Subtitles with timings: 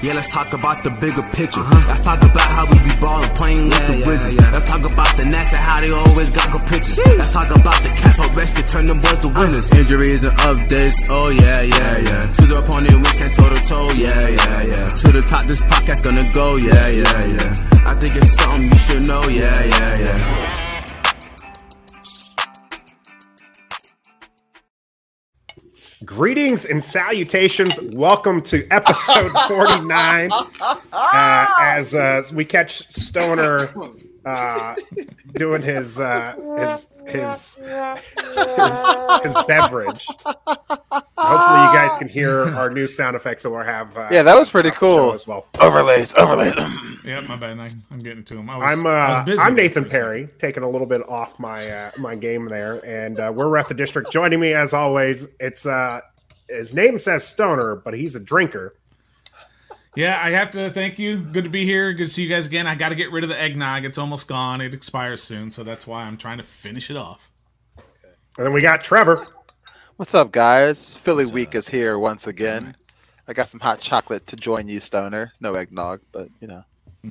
[0.00, 1.60] Yeah, let's talk about the bigger picture.
[1.60, 1.88] Uh-huh.
[1.88, 4.34] Let's talk about how we be ballin', playing with yeah, the yeah, Wizards.
[4.36, 4.50] Yeah.
[4.52, 6.98] Let's talk about the Nats and how they always got good pictures.
[6.98, 7.18] Sheesh.
[7.18, 9.72] Let's talk about the cats on rescue, turn them boys to winners.
[9.72, 12.20] Uh, injuries and updates, oh yeah, yeah, yeah.
[12.32, 14.86] To the opponent, we stand toe to toe, yeah, yeah, yeah.
[14.86, 17.82] To the top, this podcast gonna go, yeah, yeah, yeah.
[17.90, 20.57] I think it's something you should know, yeah, yeah, yeah.
[26.04, 27.80] Greetings and salutations.
[27.92, 30.30] Welcome to episode 49.
[31.00, 33.70] Uh, as uh, we catch Stoner
[34.24, 34.74] uh,
[35.34, 38.84] doing his, uh, his his his
[39.22, 40.06] his beverage.
[41.16, 43.96] Hopefully, you guys can hear our new sound effects that we'll have.
[43.96, 45.46] Uh, yeah, that was pretty cool as well.
[45.60, 46.54] Overlays, overlays.
[47.04, 47.58] yeah, my bad.
[47.58, 48.50] I, am getting to him.
[48.50, 52.14] I was, I'm uh, I'm Nathan Perry, taking a little bit off my uh, my
[52.14, 54.12] game there, and uh, we're at the district.
[54.12, 56.00] Joining me as always, it's uh,
[56.48, 58.74] his name says Stoner, but he's a drinker.
[59.96, 61.18] Yeah, I have to thank you.
[61.18, 61.92] Good to be here.
[61.92, 62.66] Good to see you guys again.
[62.66, 63.84] I got to get rid of the eggnog.
[63.84, 64.60] It's almost gone.
[64.60, 67.30] It expires soon, so that's why I'm trying to finish it off.
[68.36, 69.26] And then we got Trevor.
[69.96, 70.94] What's up, guys?
[70.94, 72.76] Philly Week is here once again.
[73.26, 75.32] I got some hot chocolate to join you, Stoner.
[75.40, 76.62] No eggnog, but you know.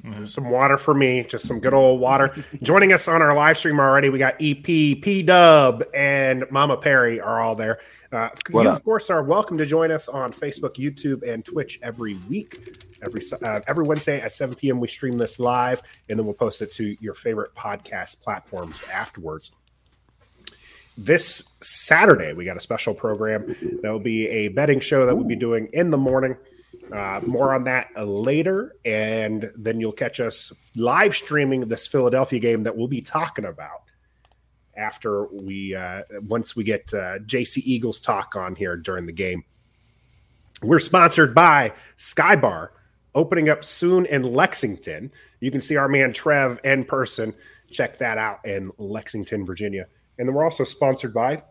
[0.01, 0.25] Mm-hmm.
[0.25, 2.33] Some water for me, just some good old water.
[2.61, 7.19] Joining us on our live stream already, we got EP, P Dub, and Mama Perry
[7.19, 7.79] are all there.
[8.11, 8.77] Uh, you, up?
[8.77, 12.85] of course, are welcome to join us on Facebook, YouTube, and Twitch every week.
[13.01, 16.61] Every uh, every Wednesday at 7 p.m., we stream this live, and then we'll post
[16.61, 19.51] it to your favorite podcast platforms afterwards.
[20.97, 23.55] This Saturday, we got a special program.
[23.83, 26.35] That'll be a betting show that we'll be doing in the morning.
[26.91, 32.63] Uh, more on that later, and then you'll catch us live streaming this Philadelphia game
[32.63, 33.83] that we'll be talking about
[34.77, 39.43] after we uh, once we get uh, JC Eagles talk on here during the game.
[40.63, 42.69] We're sponsored by Skybar,
[43.13, 45.11] opening up soon in Lexington.
[45.39, 47.33] You can see our man Trev in person.
[47.69, 49.87] Check that out in Lexington, Virginia.
[50.17, 51.43] And then we're also sponsored by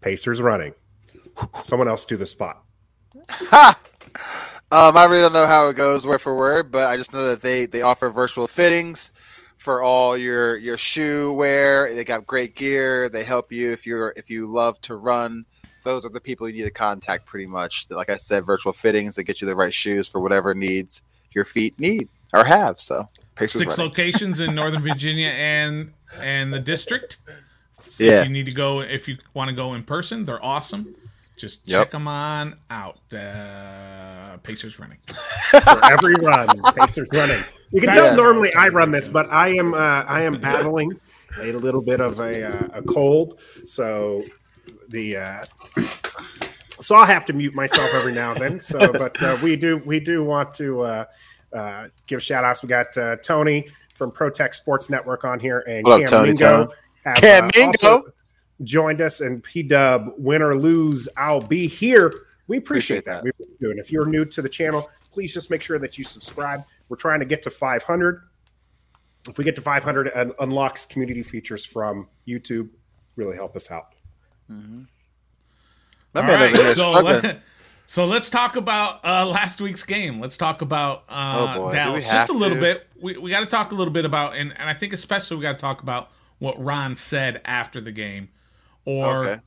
[0.00, 0.74] Pacers Running.
[1.62, 2.62] Someone else do the spot.
[3.28, 3.78] Ha!
[4.70, 7.28] Um, I really don't know how it goes word for word, but I just know
[7.28, 9.10] that they they offer virtual fittings
[9.58, 11.94] for all your your shoe wear.
[11.94, 13.08] They got great gear.
[13.08, 15.44] They help you if you're if you love to run.
[15.84, 17.86] Those are the people you need to contact pretty much.
[17.90, 21.02] Like I said, virtual fittings that get you the right shoes for whatever needs
[21.32, 22.80] your feet need or have.
[22.80, 23.06] So
[23.38, 23.76] six running.
[23.76, 27.18] locations in Northern Virginia and and the district.
[27.82, 30.24] So yeah, if you need to go if you want to go in person.
[30.24, 30.94] They're awesome.
[31.42, 31.80] Just yep.
[31.80, 33.00] check them on out.
[33.12, 34.98] Uh, Pacers running.
[35.50, 37.42] For every run, Pacers running.
[37.72, 40.92] You can tell normally I run this, but I am uh, I am battling
[41.40, 44.22] a little bit of a, uh, a cold, so
[44.90, 45.44] the uh,
[46.80, 48.60] so I'll have to mute myself every now and then.
[48.60, 51.04] So, but uh, we do we do want to uh,
[51.52, 52.62] uh, give shout outs.
[52.62, 56.72] We got uh, Tony from ProTech Sports Network on here, and Hello, Cam Tony, Mingo.
[57.04, 58.12] Have, Cam uh, Mingo
[58.64, 62.12] joined us, and P Dub, win or lose, I'll be here.
[62.48, 63.24] We appreciate, appreciate that.
[63.24, 63.48] that.
[63.48, 63.70] We do.
[63.70, 66.64] And if you're new to the channel, please just make sure that you subscribe.
[66.88, 68.22] We're trying to get to 500.
[69.28, 72.68] If we get to 500, it unlocks community features from YouTube.
[73.16, 73.94] Really help us out.
[74.50, 74.82] Mm-hmm.
[76.14, 77.40] All right, so, let,
[77.86, 80.20] so let's talk about uh, last week's game.
[80.20, 82.60] Let's talk about uh, oh Dallas just a little to?
[82.60, 82.86] bit.
[83.00, 85.42] We, we got to talk a little bit about, and, and I think especially we
[85.42, 88.28] got to talk about what Ron said after the game
[88.84, 89.40] or okay.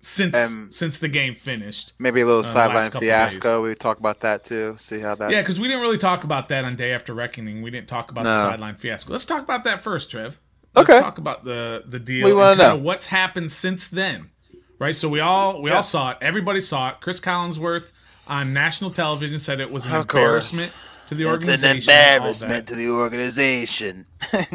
[0.00, 1.92] since um, since the game finished.
[1.98, 3.62] Maybe a little uh, sideline fiasco.
[3.62, 4.76] We talk about that too.
[4.78, 5.30] See how that.
[5.30, 7.62] Yeah, because we didn't really talk about that on Day After Reckoning.
[7.62, 8.30] We didn't talk about no.
[8.30, 9.12] the sideline fiasco.
[9.12, 10.38] Let's talk about that first, Trev.
[10.74, 11.00] Let's okay.
[11.00, 12.24] talk about the the deal.
[12.24, 14.30] We want to know what's happened since then,
[14.78, 14.94] right?
[14.94, 15.78] So we all we yeah.
[15.78, 16.18] all saw it.
[16.20, 17.00] Everybody saw it.
[17.00, 17.86] Cris Collinsworth
[18.26, 20.70] on national television said it was an of embarrassment.
[20.70, 21.78] Course to the organization.
[21.78, 24.06] It's an embarrassment to the organization.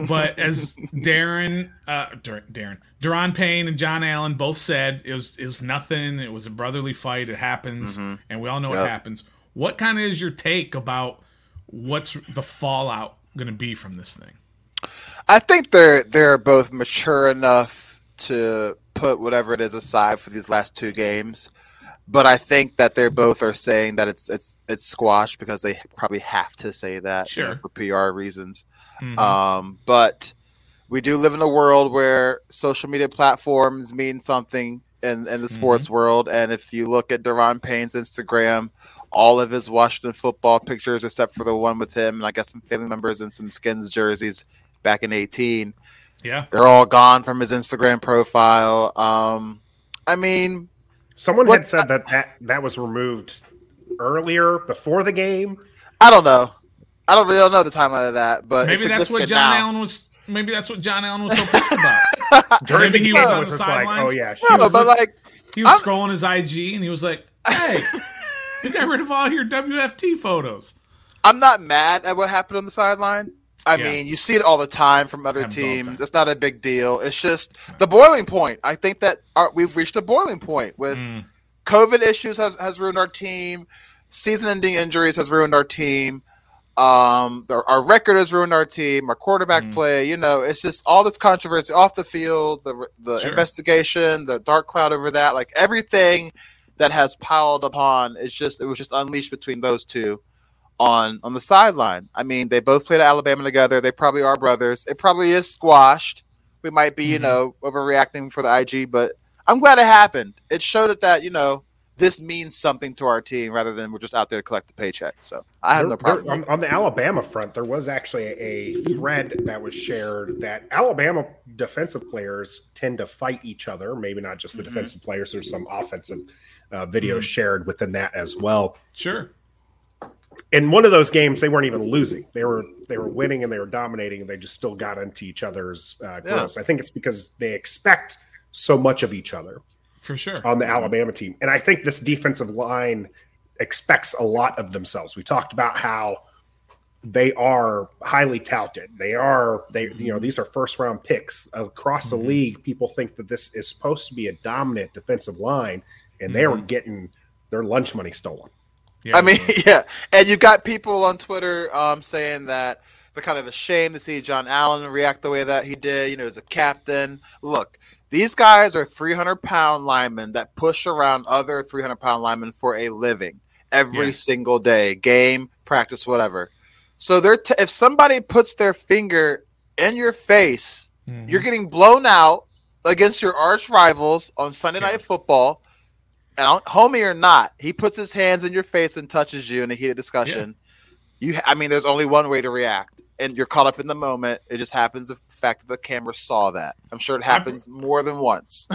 [0.07, 5.61] but as Darren, uh, Darren, Daron Payne and John Allen both said, it was is
[5.61, 6.19] nothing.
[6.19, 7.29] It was a brotherly fight.
[7.29, 8.15] It happens, mm-hmm.
[8.29, 8.79] and we all know yep.
[8.79, 9.23] what happens.
[9.53, 11.23] What kind of is your take about
[11.65, 14.33] what's the fallout going to be from this thing?
[15.27, 20.49] I think they're they're both mature enough to put whatever it is aside for these
[20.49, 21.49] last two games
[22.07, 25.79] but I think that they both are saying that it's it's it's squashed because they
[25.95, 27.43] probably have to say that sure.
[27.43, 28.65] you know, for PR reasons.
[29.01, 29.17] Mm-hmm.
[29.19, 30.33] Um, but
[30.89, 35.49] we do live in a world where social media platforms mean something in, in the
[35.49, 35.93] sports mm-hmm.
[35.93, 36.29] world.
[36.29, 38.69] And if you look at Daron Payne's Instagram,
[39.11, 42.51] all of his Washington football pictures, except for the one with him and I guess
[42.51, 44.45] some family members and some skins jerseys
[44.81, 45.73] back in 18.
[46.23, 46.45] Yeah.
[46.51, 48.91] They're all gone from his Instagram profile.
[48.95, 49.61] Um,
[50.07, 50.69] I mean,
[51.15, 51.59] Someone what?
[51.59, 53.41] had said that, that that was removed
[53.99, 55.59] earlier before the game?
[56.01, 56.53] I don't know.
[57.07, 59.53] I don't really know the timeline of that, but maybe that's what John now.
[59.57, 60.07] Allen was.
[60.27, 62.63] Maybe that's what John Allen was so pissed about.
[62.65, 63.87] During maybe he was on the sidelines.
[63.87, 65.17] Like, oh yeah, no, was, but like
[65.53, 67.83] he was I'm, scrolling his IG and he was like, "Hey,
[68.63, 70.75] you got rid of all your WFT photos."
[71.25, 73.33] I'm not mad at what happened on the sideline.
[73.65, 73.83] I yeah.
[73.83, 76.01] mean, you see it all the time from other teams.
[76.01, 76.99] It's not a big deal.
[76.99, 78.59] It's just the boiling point.
[78.63, 81.25] I think that our, we've reached a boiling point with mm.
[81.65, 83.67] COVID issues has, has ruined our team.
[84.09, 86.23] Season-ending injuries has ruined our team.
[86.75, 89.09] Um, our, our record has ruined our team.
[89.09, 89.73] Our quarterback mm.
[89.73, 90.09] play.
[90.09, 92.63] You know, it's just all this controversy off the field.
[92.63, 93.29] The the sure.
[93.29, 96.31] investigation, the dark cloud over that, like everything
[96.77, 98.17] that has piled upon.
[98.17, 100.21] It's just it was just unleashed between those two
[100.83, 102.09] on on the sideline.
[102.13, 103.79] I mean, they both played at Alabama together.
[103.79, 104.85] They probably are brothers.
[104.87, 106.23] It probably is squashed.
[106.61, 107.13] We might be, mm-hmm.
[107.13, 109.13] you know, overreacting for the IG, but
[109.47, 110.35] I'm glad it happened.
[110.49, 111.63] It showed it that you know
[111.95, 114.73] this means something to our team rather than we're just out there to collect the
[114.73, 115.15] paycheck.
[115.21, 116.25] So I have there, no problem.
[116.25, 120.63] There, on, on, the Alabama front, there was actually a thread that was shared that
[120.71, 123.95] Alabama defensive players tend to fight each other.
[123.95, 124.73] Maybe not just the mm-hmm.
[124.73, 125.31] defensive players.
[125.31, 126.19] There's some offensive
[126.71, 127.19] uh, videos mm-hmm.
[127.19, 128.77] shared within that as well.
[128.93, 129.31] Sure
[130.51, 133.51] in one of those games they weren't even losing they were they were winning and
[133.51, 136.55] they were dominating and they just still got into each other's uh, grills.
[136.55, 136.61] Yeah.
[136.61, 138.17] i think it's because they expect
[138.51, 139.61] so much of each other
[139.99, 143.07] for sure on the alabama team and i think this defensive line
[143.59, 146.17] expects a lot of themselves we talked about how
[147.03, 152.09] they are highly touted they are they you know these are first round picks across
[152.09, 152.27] the mm-hmm.
[152.27, 155.83] league people think that this is supposed to be a dominant defensive line
[156.21, 156.33] and mm-hmm.
[156.33, 157.09] they were getting
[157.49, 158.49] their lunch money stolen
[159.03, 162.81] yeah, I mean, yeah, and you've got people on Twitter um, saying that
[163.13, 166.11] they're kind of ashamed to see John Allen react the way that he did.
[166.11, 167.21] You know, as a captain.
[167.41, 167.77] Look,
[168.09, 172.89] these guys are 300 pound linemen that push around other 300 pound linemen for a
[172.89, 173.39] living
[173.71, 174.11] every yeah.
[174.11, 176.51] single day, game, practice, whatever.
[176.99, 179.45] So they're t- if somebody puts their finger
[179.79, 181.27] in your face, mm-hmm.
[181.27, 182.45] you're getting blown out
[182.85, 184.91] against your arch rivals on Sunday yeah.
[184.91, 185.62] Night Football
[186.37, 189.75] homie or not, he puts his hands in your face and touches you in a
[189.75, 190.55] heated discussion.
[191.19, 191.33] Yeah.
[191.33, 193.95] You, I mean, there's only one way to react, and you're caught up in the
[193.95, 194.41] moment.
[194.49, 196.75] It just happens the fact that the camera saw that.
[196.91, 198.67] I'm sure it happens more than once.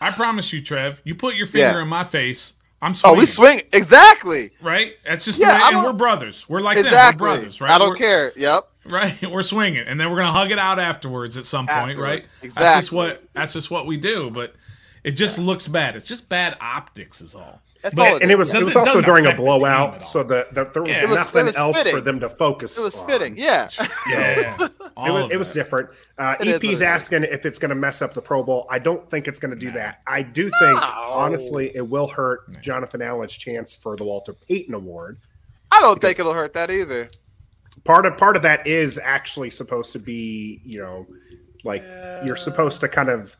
[0.00, 1.00] I promise you, Trev.
[1.04, 1.82] You put your finger yeah.
[1.82, 2.54] in my face.
[2.82, 3.16] I'm swinging.
[3.16, 4.50] Oh, we swing exactly.
[4.60, 4.94] Right.
[5.04, 5.68] That's just yeah.
[5.68, 6.48] and we're brothers.
[6.48, 7.24] We're like exactly.
[7.24, 7.70] We're brothers, right?
[7.70, 8.32] I don't we're, care.
[8.36, 8.68] Yep.
[8.84, 9.22] Right.
[9.30, 12.00] We're swinging, and then we're gonna hug it out afterwards at some afterwards.
[12.00, 12.28] point, right?
[12.42, 12.64] Exactly.
[12.64, 13.22] That's just what.
[13.32, 14.28] That's just what we do.
[14.28, 14.56] But
[15.04, 15.44] it just yeah.
[15.44, 15.96] looks bad.
[15.96, 17.60] It's just bad optics, is all.
[17.82, 20.54] That's but, all it and it was it was also during a blowout, so that
[20.54, 21.04] the, there was yeah.
[21.06, 22.78] nothing was, was else for them to focus.
[22.78, 22.82] On.
[22.82, 23.68] It was spitting, yeah,
[24.08, 24.56] yeah.
[24.60, 25.90] it was, it was different.
[26.16, 28.68] Uh, EP's asking if it's going to mess up the Pro Bowl.
[28.70, 29.74] I don't think it's going to do no.
[29.74, 30.00] that.
[30.06, 35.18] I do think, honestly, it will hurt Jonathan Allen's chance for the Walter Payton Award.
[35.72, 37.10] I don't think it'll hurt that either.
[37.82, 41.06] Part of part of that is actually supposed to be, you know,
[41.64, 42.24] like yeah.
[42.24, 43.36] you're supposed to kind of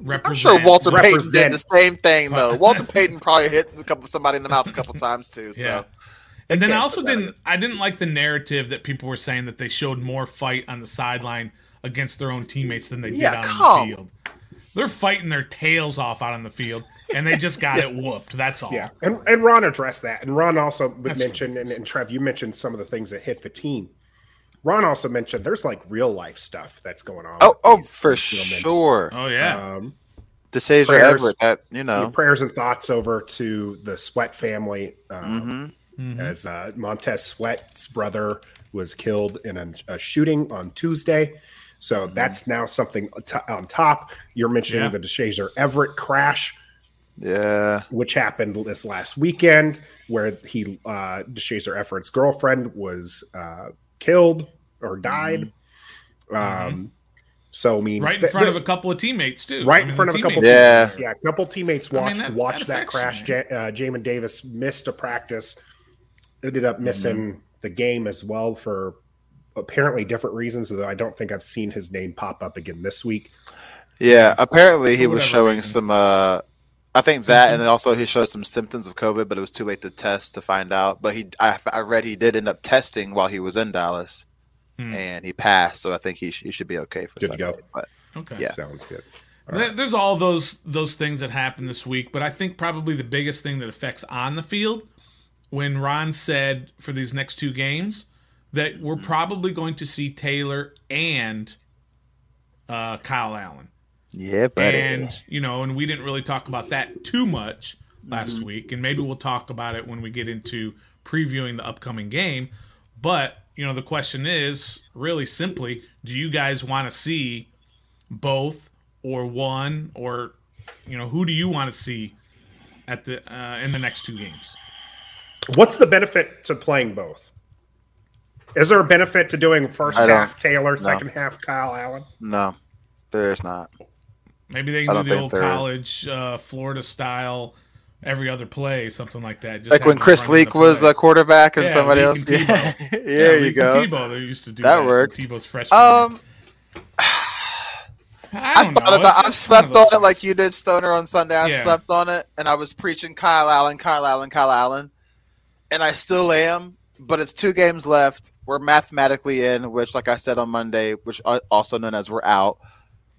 [0.00, 2.56] I'm sure Walter Payton did the same thing though.
[2.56, 5.54] Walter Payton probably hit a couple somebody in the mouth a couple times too.
[5.54, 5.60] So.
[5.60, 5.82] Yeah.
[6.50, 9.58] And then I also didn't I didn't like the narrative that people were saying that
[9.58, 11.52] they showed more fight on the sideline
[11.82, 14.10] against their own teammates than they did yeah, on the field.
[14.74, 16.82] They're fighting their tails off out on the field,
[17.14, 18.32] and they just got it whooped.
[18.32, 18.72] That's all.
[18.72, 22.56] Yeah, and, and Ron addressed that, and Ron also mentioned, and, and Trev, you mentioned
[22.56, 23.90] some of the things that hit the team.
[24.64, 27.38] Ron also mentioned there's like real life stuff that's going on.
[27.42, 29.10] Oh, oh, for sure.
[29.12, 29.76] Oh yeah.
[29.76, 29.94] Um,
[30.52, 34.94] DeShazor Everett, that, you know, prayers and thoughts over to the Sweat family.
[35.10, 36.10] Um, mm-hmm.
[36.10, 36.20] Mm-hmm.
[36.20, 38.40] As uh, Montez Sweat's brother
[38.72, 41.40] was killed in a, a shooting on Tuesday.
[41.78, 42.14] So mm-hmm.
[42.14, 44.12] that's now something t- on top.
[44.34, 44.90] You're mentioning yeah.
[44.90, 46.54] the DeShazor Everett crash.
[47.16, 47.82] Yeah.
[47.90, 53.68] Which happened this last weekend, where he, uh, DeShazor Everett's girlfriend was uh,
[54.04, 54.48] killed
[54.80, 55.52] or died.
[56.30, 56.74] Mm-hmm.
[56.74, 56.92] Um,
[57.50, 59.64] so I mean, right in front of a couple of teammates too.
[59.64, 60.44] Right I mean, in front of a couple.
[60.44, 60.98] Yeah, teammates.
[60.98, 61.10] yeah.
[61.12, 63.22] A couple teammates watched I mean, that, watched that, that crash.
[63.22, 65.56] J- uh, Jamin Davis missed a practice.
[66.42, 67.38] Ended up missing mm-hmm.
[67.62, 68.96] the game as well for
[69.56, 70.68] apparently different reasons.
[70.68, 73.30] Though I don't think I've seen his name pop up again this week.
[74.00, 75.70] Yeah, apparently he was showing reason.
[75.70, 75.90] some.
[75.90, 76.40] Uh,
[76.94, 79.64] I think that, and also he showed some symptoms of COVID, but it was too
[79.64, 81.02] late to test to find out.
[81.02, 84.26] But he, I, I read he did end up testing while he was in Dallas
[84.78, 84.94] hmm.
[84.94, 85.82] and he passed.
[85.82, 87.46] So I think he, sh- he should be okay for good Sunday.
[87.46, 87.58] to go.
[87.74, 89.02] But okay, yeah, sounds good.
[89.50, 89.76] All right.
[89.76, 93.42] There's all those those things that happened this week, but I think probably the biggest
[93.42, 94.88] thing that affects on the field
[95.50, 98.06] when Ron said for these next two games
[98.52, 101.54] that we're probably going to see Taylor and
[102.68, 103.68] uh, Kyle Allen.
[104.16, 104.78] Yeah, buddy.
[104.78, 108.44] And you know, and we didn't really talk about that too much last mm-hmm.
[108.44, 110.72] week, and maybe we'll talk about it when we get into
[111.04, 112.48] previewing the upcoming game.
[113.00, 117.48] But you know, the question is really simply: Do you guys want to see
[118.08, 118.70] both
[119.02, 120.34] or one, or
[120.86, 122.14] you know, who do you want to see
[122.86, 124.56] at the uh, in the next two games?
[125.56, 127.32] What's the benefit to playing both?
[128.54, 130.76] Is there a benefit to doing first half Taylor, no.
[130.76, 132.04] second half Kyle Allen?
[132.20, 132.54] No,
[133.10, 133.72] there is not.
[134.48, 137.54] Maybe they can do the old college uh, Florida style
[138.02, 139.60] every other play, something like that.
[139.60, 142.28] Just like when Chris Leak was a quarterback and yeah, somebody Leak else.
[142.28, 143.84] And yeah, yeah, there you go.
[143.84, 144.80] Tebow, they used to do that.
[144.80, 145.16] That worked.
[145.16, 145.80] Tebow's freshman.
[145.80, 146.20] Um,
[148.32, 149.00] I, I thought know.
[149.00, 149.24] about.
[149.24, 151.36] I've slept on it like you did, Stoner, on Sunday.
[151.36, 151.62] I yeah.
[151.62, 154.90] slept on it, and I was preaching Kyle Allen, Kyle Allen, Kyle Allen,
[155.70, 156.76] and I still am.
[156.98, 158.32] But it's two games left.
[158.46, 161.20] We're mathematically in, which, like I said on Monday, which
[161.50, 162.58] also known as we're out.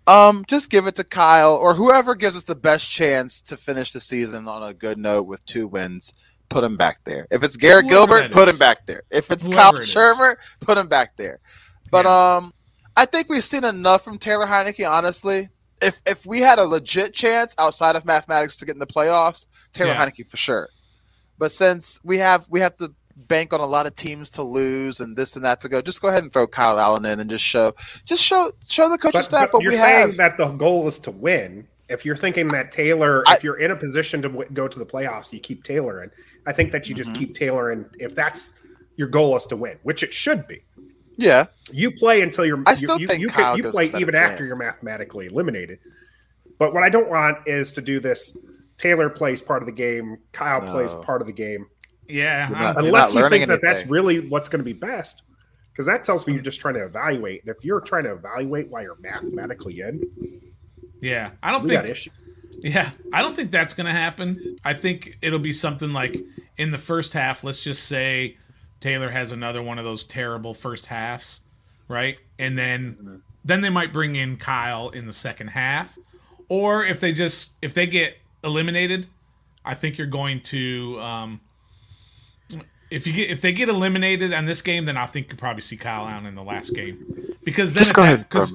[0.08, 3.92] Um, just give it to Kyle or whoever gives us the best chance to finish
[3.92, 6.14] the season on a good note with two wins.
[6.48, 7.26] Put him back there.
[7.32, 9.02] If it's Garrett whoever Gilbert, put him back there.
[9.10, 11.40] If it's whoever Kyle it Shurmur, put him back there.
[11.90, 12.36] But yeah.
[12.38, 12.54] um,
[12.96, 14.88] I think we've seen enough from Taylor Heinicke.
[14.90, 15.50] Honestly,
[15.82, 19.48] if if we had a legit chance outside of mathematics to get in the playoffs,
[19.74, 20.06] Taylor yeah.
[20.06, 20.70] Heinicke for sure.
[21.38, 25.00] But since we have we have to bank on a lot of teams to lose
[25.00, 25.82] and this and that to go.
[25.82, 27.74] Just go ahead and throw Kyle Allen in and just show,
[28.06, 30.18] just show, show the coaching but, staff but what you're we saying have.
[30.18, 31.68] That the goal is to win.
[31.88, 34.80] If you're thinking that Taylor, I, if you're in a position to w- go to
[34.80, 36.12] the playoffs, you keep Taylor in.
[36.48, 37.20] I think that you just mm-hmm.
[37.20, 37.86] keep Taylor in.
[38.00, 38.56] If that's
[38.96, 40.64] your goal is to win, which it should be.
[41.18, 42.62] Yeah, you play until you're.
[42.66, 45.80] I still you, think you, Kyle you play even after you're mathematically eliminated.
[46.58, 48.36] But what I don't want is to do this.
[48.78, 50.18] Taylor plays part of the game.
[50.32, 50.72] Kyle no.
[50.72, 51.68] plays part of the game.
[52.08, 53.50] Yeah, not, unless you think anything.
[53.50, 55.24] that that's really what's going to be best,
[55.72, 57.42] because that tells me you're just trying to evaluate.
[57.42, 60.04] And if you're trying to evaluate why you're mathematically in,
[61.02, 62.12] yeah, I don't think issue.
[62.62, 64.58] Yeah, I don't think that's going to happen.
[64.64, 66.24] I think it'll be something like
[66.58, 67.44] in the first half.
[67.44, 68.38] Let's just say
[68.80, 71.42] Taylor has another one of those terrible first halves,
[71.88, 72.18] right?
[72.40, 73.16] And then mm-hmm.
[73.44, 75.98] then they might bring in Kyle in the second half,
[76.50, 79.08] or if they just if they get eliminated,
[79.64, 81.42] I think you're going to um,
[82.96, 85.62] if you get if they get eliminated on this game, then I think you probably
[85.62, 88.54] see Kyle Allen in the last game because then just go ahead because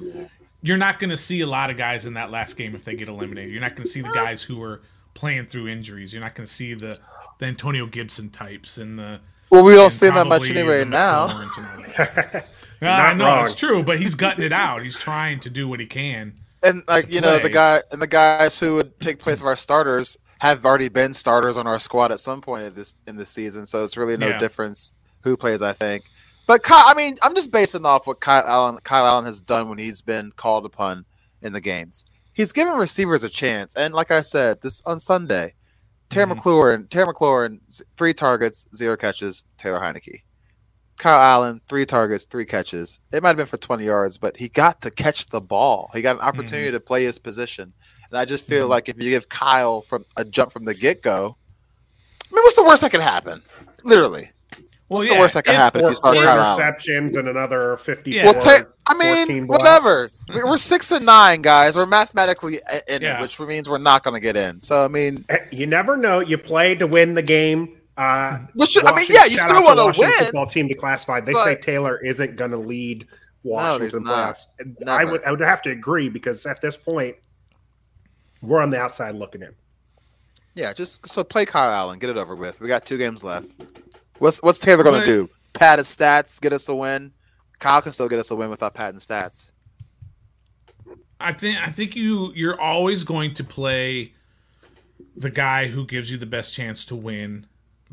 [0.63, 2.95] you're not going to see a lot of guys in that last game if they
[2.95, 3.51] get eliminated.
[3.51, 4.81] You're not going to see the guys who are
[5.13, 6.11] playing through injuries.
[6.11, 6.99] You're not going to see the
[7.37, 9.19] the Antonio Gibson types and the
[9.51, 11.25] well, we don't see that much anyway now.
[12.81, 13.45] I know wrong.
[13.45, 14.81] it's true, but he's gutting it out.
[14.81, 16.33] He's trying to do what he can.
[16.63, 19.55] And like you know, the guy and the guys who would take place of our
[19.55, 23.29] starters have already been starters on our squad at some point in this in this
[23.29, 24.39] season, so it's really no yeah.
[24.39, 25.61] difference who plays.
[25.61, 26.03] I think,
[26.47, 29.69] but Kyle, I mean, I'm just basing off what Kyle Allen Kyle Allen has done
[29.69, 31.05] when he's been called upon
[31.43, 32.05] in the games.
[32.33, 35.53] He's given receivers a chance, and like I said, this on Sunday,
[36.09, 36.39] Terry mm-hmm.
[36.39, 37.59] McLaurin, Terry McLaurin,
[37.95, 39.45] three targets, zero catches.
[39.59, 40.23] Taylor Heinicke,
[40.97, 42.97] Kyle Allen, three targets, three catches.
[43.11, 45.91] It might have been for 20 yards, but he got to catch the ball.
[45.93, 46.77] He got an opportunity mm-hmm.
[46.77, 47.73] to play his position.
[48.11, 48.71] And I just feel mm-hmm.
[48.71, 51.37] like if you give Kyle from a jump from the get go,
[52.31, 53.41] I mean, what's the worst that could happen?
[53.83, 54.31] Literally.
[54.87, 57.77] What's well, yeah, the worst that could happen if you start Kyle interceptions and another
[57.77, 58.11] fifty?
[58.11, 58.25] Yeah.
[58.25, 60.11] Well, take, I mean, whatever.
[60.27, 61.77] We're six and nine, guys.
[61.77, 63.21] We're mathematically in yeah.
[63.21, 64.59] which means we're not going to get in.
[64.59, 66.19] So I mean, eh, you never know.
[66.19, 67.77] You play to win the game.
[67.95, 70.11] Uh, which I mean, yeah, you still want to win.
[70.25, 71.23] Football team declassified.
[71.23, 73.07] They but, say Taylor isn't going to lead
[73.43, 74.45] Washington no, playoffs.
[74.87, 77.15] I would I would have to agree because at this point,
[78.41, 79.53] we're on the outside looking in.
[80.55, 82.59] Yeah, just so play Kyle Allen, get it over with.
[82.59, 83.49] We got two games left.
[84.19, 85.29] What's what's Taylor going to do?
[85.53, 87.13] Pad his stats, get us a win.
[87.59, 89.51] Kyle can still get us a win without padding stats.
[91.19, 94.13] I think I think you you're always going to play
[95.15, 97.45] the guy who gives you the best chance to win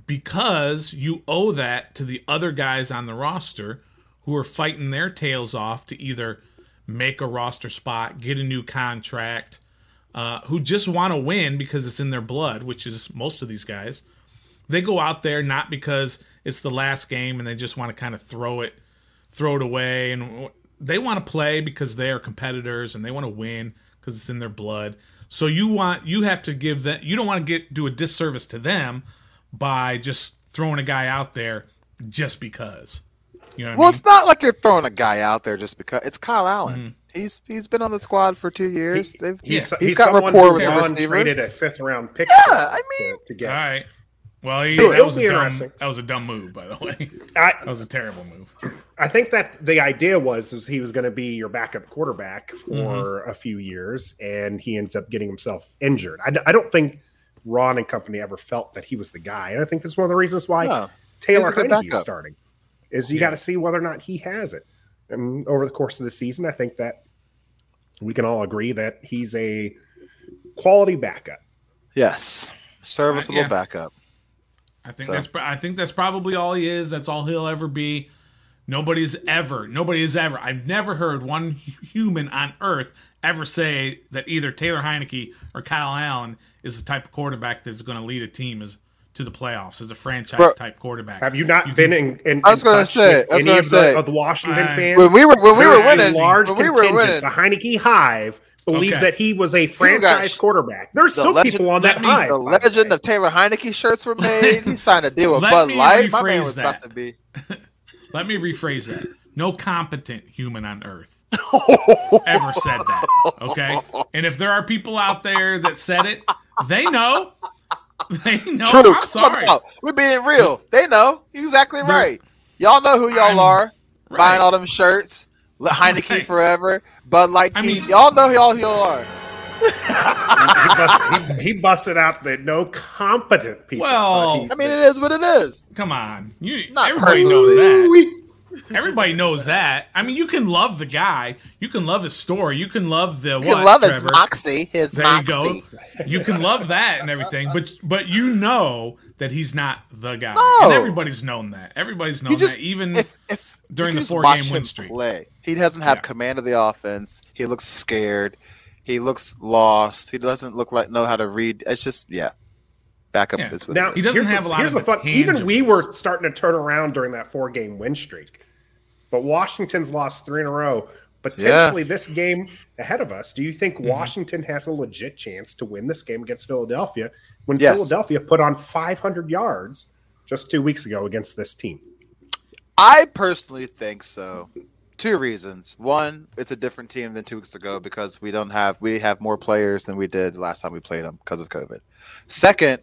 [0.07, 3.83] because you owe that to the other guys on the roster
[4.23, 6.43] who are fighting their tails off to either
[6.87, 9.59] make a roster spot, get a new contract,
[10.15, 13.49] uh, who just want to win because it's in their blood, which is most of
[13.49, 14.03] these guys.
[14.69, 17.95] They go out there not because it's the last game and they just want to
[17.95, 18.75] kind of throw it,
[19.33, 20.51] throw it away, and
[20.81, 24.31] they want to play because they are competitors and they want to win because it's
[24.31, 24.97] in their blood.
[25.29, 27.91] So you want you have to give that you don't want to get do a
[27.91, 29.03] disservice to them
[29.53, 31.67] by just throwing a guy out there
[32.09, 33.03] just because.
[33.57, 33.89] You know well, I mean?
[33.91, 36.79] it's not like you're throwing a guy out there just because it's Kyle Allen.
[36.79, 36.89] Mm-hmm.
[37.19, 39.13] He's he's been on the squad for two years.
[39.13, 41.07] He, he's, he's, he's got rapport with the receivers.
[41.07, 42.29] Traded a fifth round pick.
[42.29, 43.51] Yeah, I mean, to, to get.
[43.51, 43.87] All right.
[44.41, 47.11] Well, he, that, was a dumb, that was a dumb move, by the way.
[47.37, 48.73] I, that was a terrible move.
[48.97, 52.53] I think that the idea was is he was going to be your backup quarterback
[52.53, 52.71] for
[53.23, 53.31] mm-hmm.
[53.31, 56.21] a few years, and he ends up getting himself injured.
[56.25, 57.01] I, I don't think
[57.45, 59.51] Ron and company ever felt that he was the guy.
[59.51, 60.89] And I think that's one of the reasons why no,
[61.21, 62.37] Taylor Heinicke is starting.
[62.91, 63.27] Is you yeah.
[63.27, 64.65] got to see whether or not he has it.
[65.11, 67.03] And over the course of the season, I think that
[68.01, 69.75] we can all agree that he's a
[70.57, 71.41] quality backup.
[71.95, 72.53] Yes,
[72.83, 73.49] serviceable uh, yeah.
[73.49, 73.93] backup.
[74.85, 75.13] I think so.
[75.13, 76.91] that's I think that's probably all he is.
[76.91, 78.11] That's all he'll ever be.
[78.67, 80.39] Nobody's ever, nobody has ever.
[80.39, 85.97] I've never heard one human on earth ever say that either Taylor Heinicke or Kyle
[85.97, 88.77] Allen is the type of quarterback that's going to lead a team as
[89.19, 91.21] to the playoffs as a franchise Bro, type quarterback.
[91.21, 93.69] Have you not you been can, in, in, I was going to say any of
[93.69, 94.97] the, of the, Washington uh, fans?
[94.97, 98.41] When we were when we were winning, large when we were winning, the Heinicke Hive
[98.65, 99.07] believes okay.
[99.07, 100.93] that he was a franchise quarterback.
[100.93, 102.31] There's the still legend, people on that me, hive.
[102.31, 104.63] The legend of Taylor Heinicke shirts were made.
[104.63, 106.11] he signed a deal with Bud Light.
[106.13, 106.63] My man was that.
[106.63, 107.17] about to be.
[108.15, 109.07] Let me rephrase that.
[109.35, 113.07] No competent human on earth ever said that.
[113.43, 113.81] Okay?
[114.15, 116.23] And if there are people out there that said it,
[116.69, 117.33] they know.
[118.25, 118.67] They know.
[118.67, 118.95] True.
[118.95, 119.47] I'm sorry.
[119.83, 120.63] We're being real.
[120.71, 121.23] They know.
[121.35, 122.21] Exactly right.
[122.59, 123.73] Y'all know who y'all I'm, are.
[124.09, 124.19] Right.
[124.19, 125.27] Buying all them shirts.
[125.61, 126.27] Heineken right.
[126.27, 126.83] forever.
[127.05, 129.05] Bud Light I mean, y'all know who y'all, who y'all are.
[129.59, 133.83] he, busted, he, he, busted out that no competent people.
[133.83, 135.65] Well, I mean, it is what it is.
[135.75, 138.23] Come on, you, Not everybody knows that.
[138.75, 139.89] Everybody knows that.
[139.95, 141.37] I mean, you can love the guy.
[141.61, 142.57] You can love his story.
[142.57, 143.41] You can love the.
[143.41, 143.95] You what, love Trevor?
[143.95, 144.65] his moxie.
[144.67, 145.33] His there moxie.
[145.33, 146.05] you go.
[146.07, 150.35] You can love that and everything, but but you know that he's not the guy,
[150.35, 150.59] no.
[150.63, 150.77] and oh.
[150.77, 151.73] everybody's known that.
[151.77, 154.89] Everybody's known just, that, even if, if during the four game win streak.
[154.89, 155.27] Play.
[155.43, 156.03] He doesn't have yeah.
[156.03, 157.23] command of the offense.
[157.35, 158.37] He looks scared.
[158.83, 160.11] He looks lost.
[160.11, 161.65] He doesn't look like know how to read.
[161.67, 162.31] It's just yeah.
[163.13, 163.53] Backup yeah.
[163.53, 163.93] is now.
[163.93, 164.59] He doesn't have a, a lot.
[164.59, 165.07] Here's of the fun.
[165.09, 168.41] Even we were starting to turn around during that four game win streak
[169.11, 170.89] but Washington's lost three in a row.
[171.23, 171.89] Potentially, yeah.
[171.89, 172.49] this game
[172.79, 173.33] ahead of us.
[173.33, 173.89] Do you think mm-hmm.
[173.89, 177.11] Washington has a legit chance to win this game against Philadelphia
[177.47, 177.75] when yes.
[177.75, 179.87] Philadelphia put on 500 yards
[180.27, 181.81] just two weeks ago against this team?
[182.77, 184.49] I personally think so.
[184.97, 185.75] Two reasons.
[185.79, 189.21] One, it's a different team than two weeks ago because we don't have we have
[189.21, 191.81] more players than we did last time we played them because of COVID.
[192.29, 192.83] Second,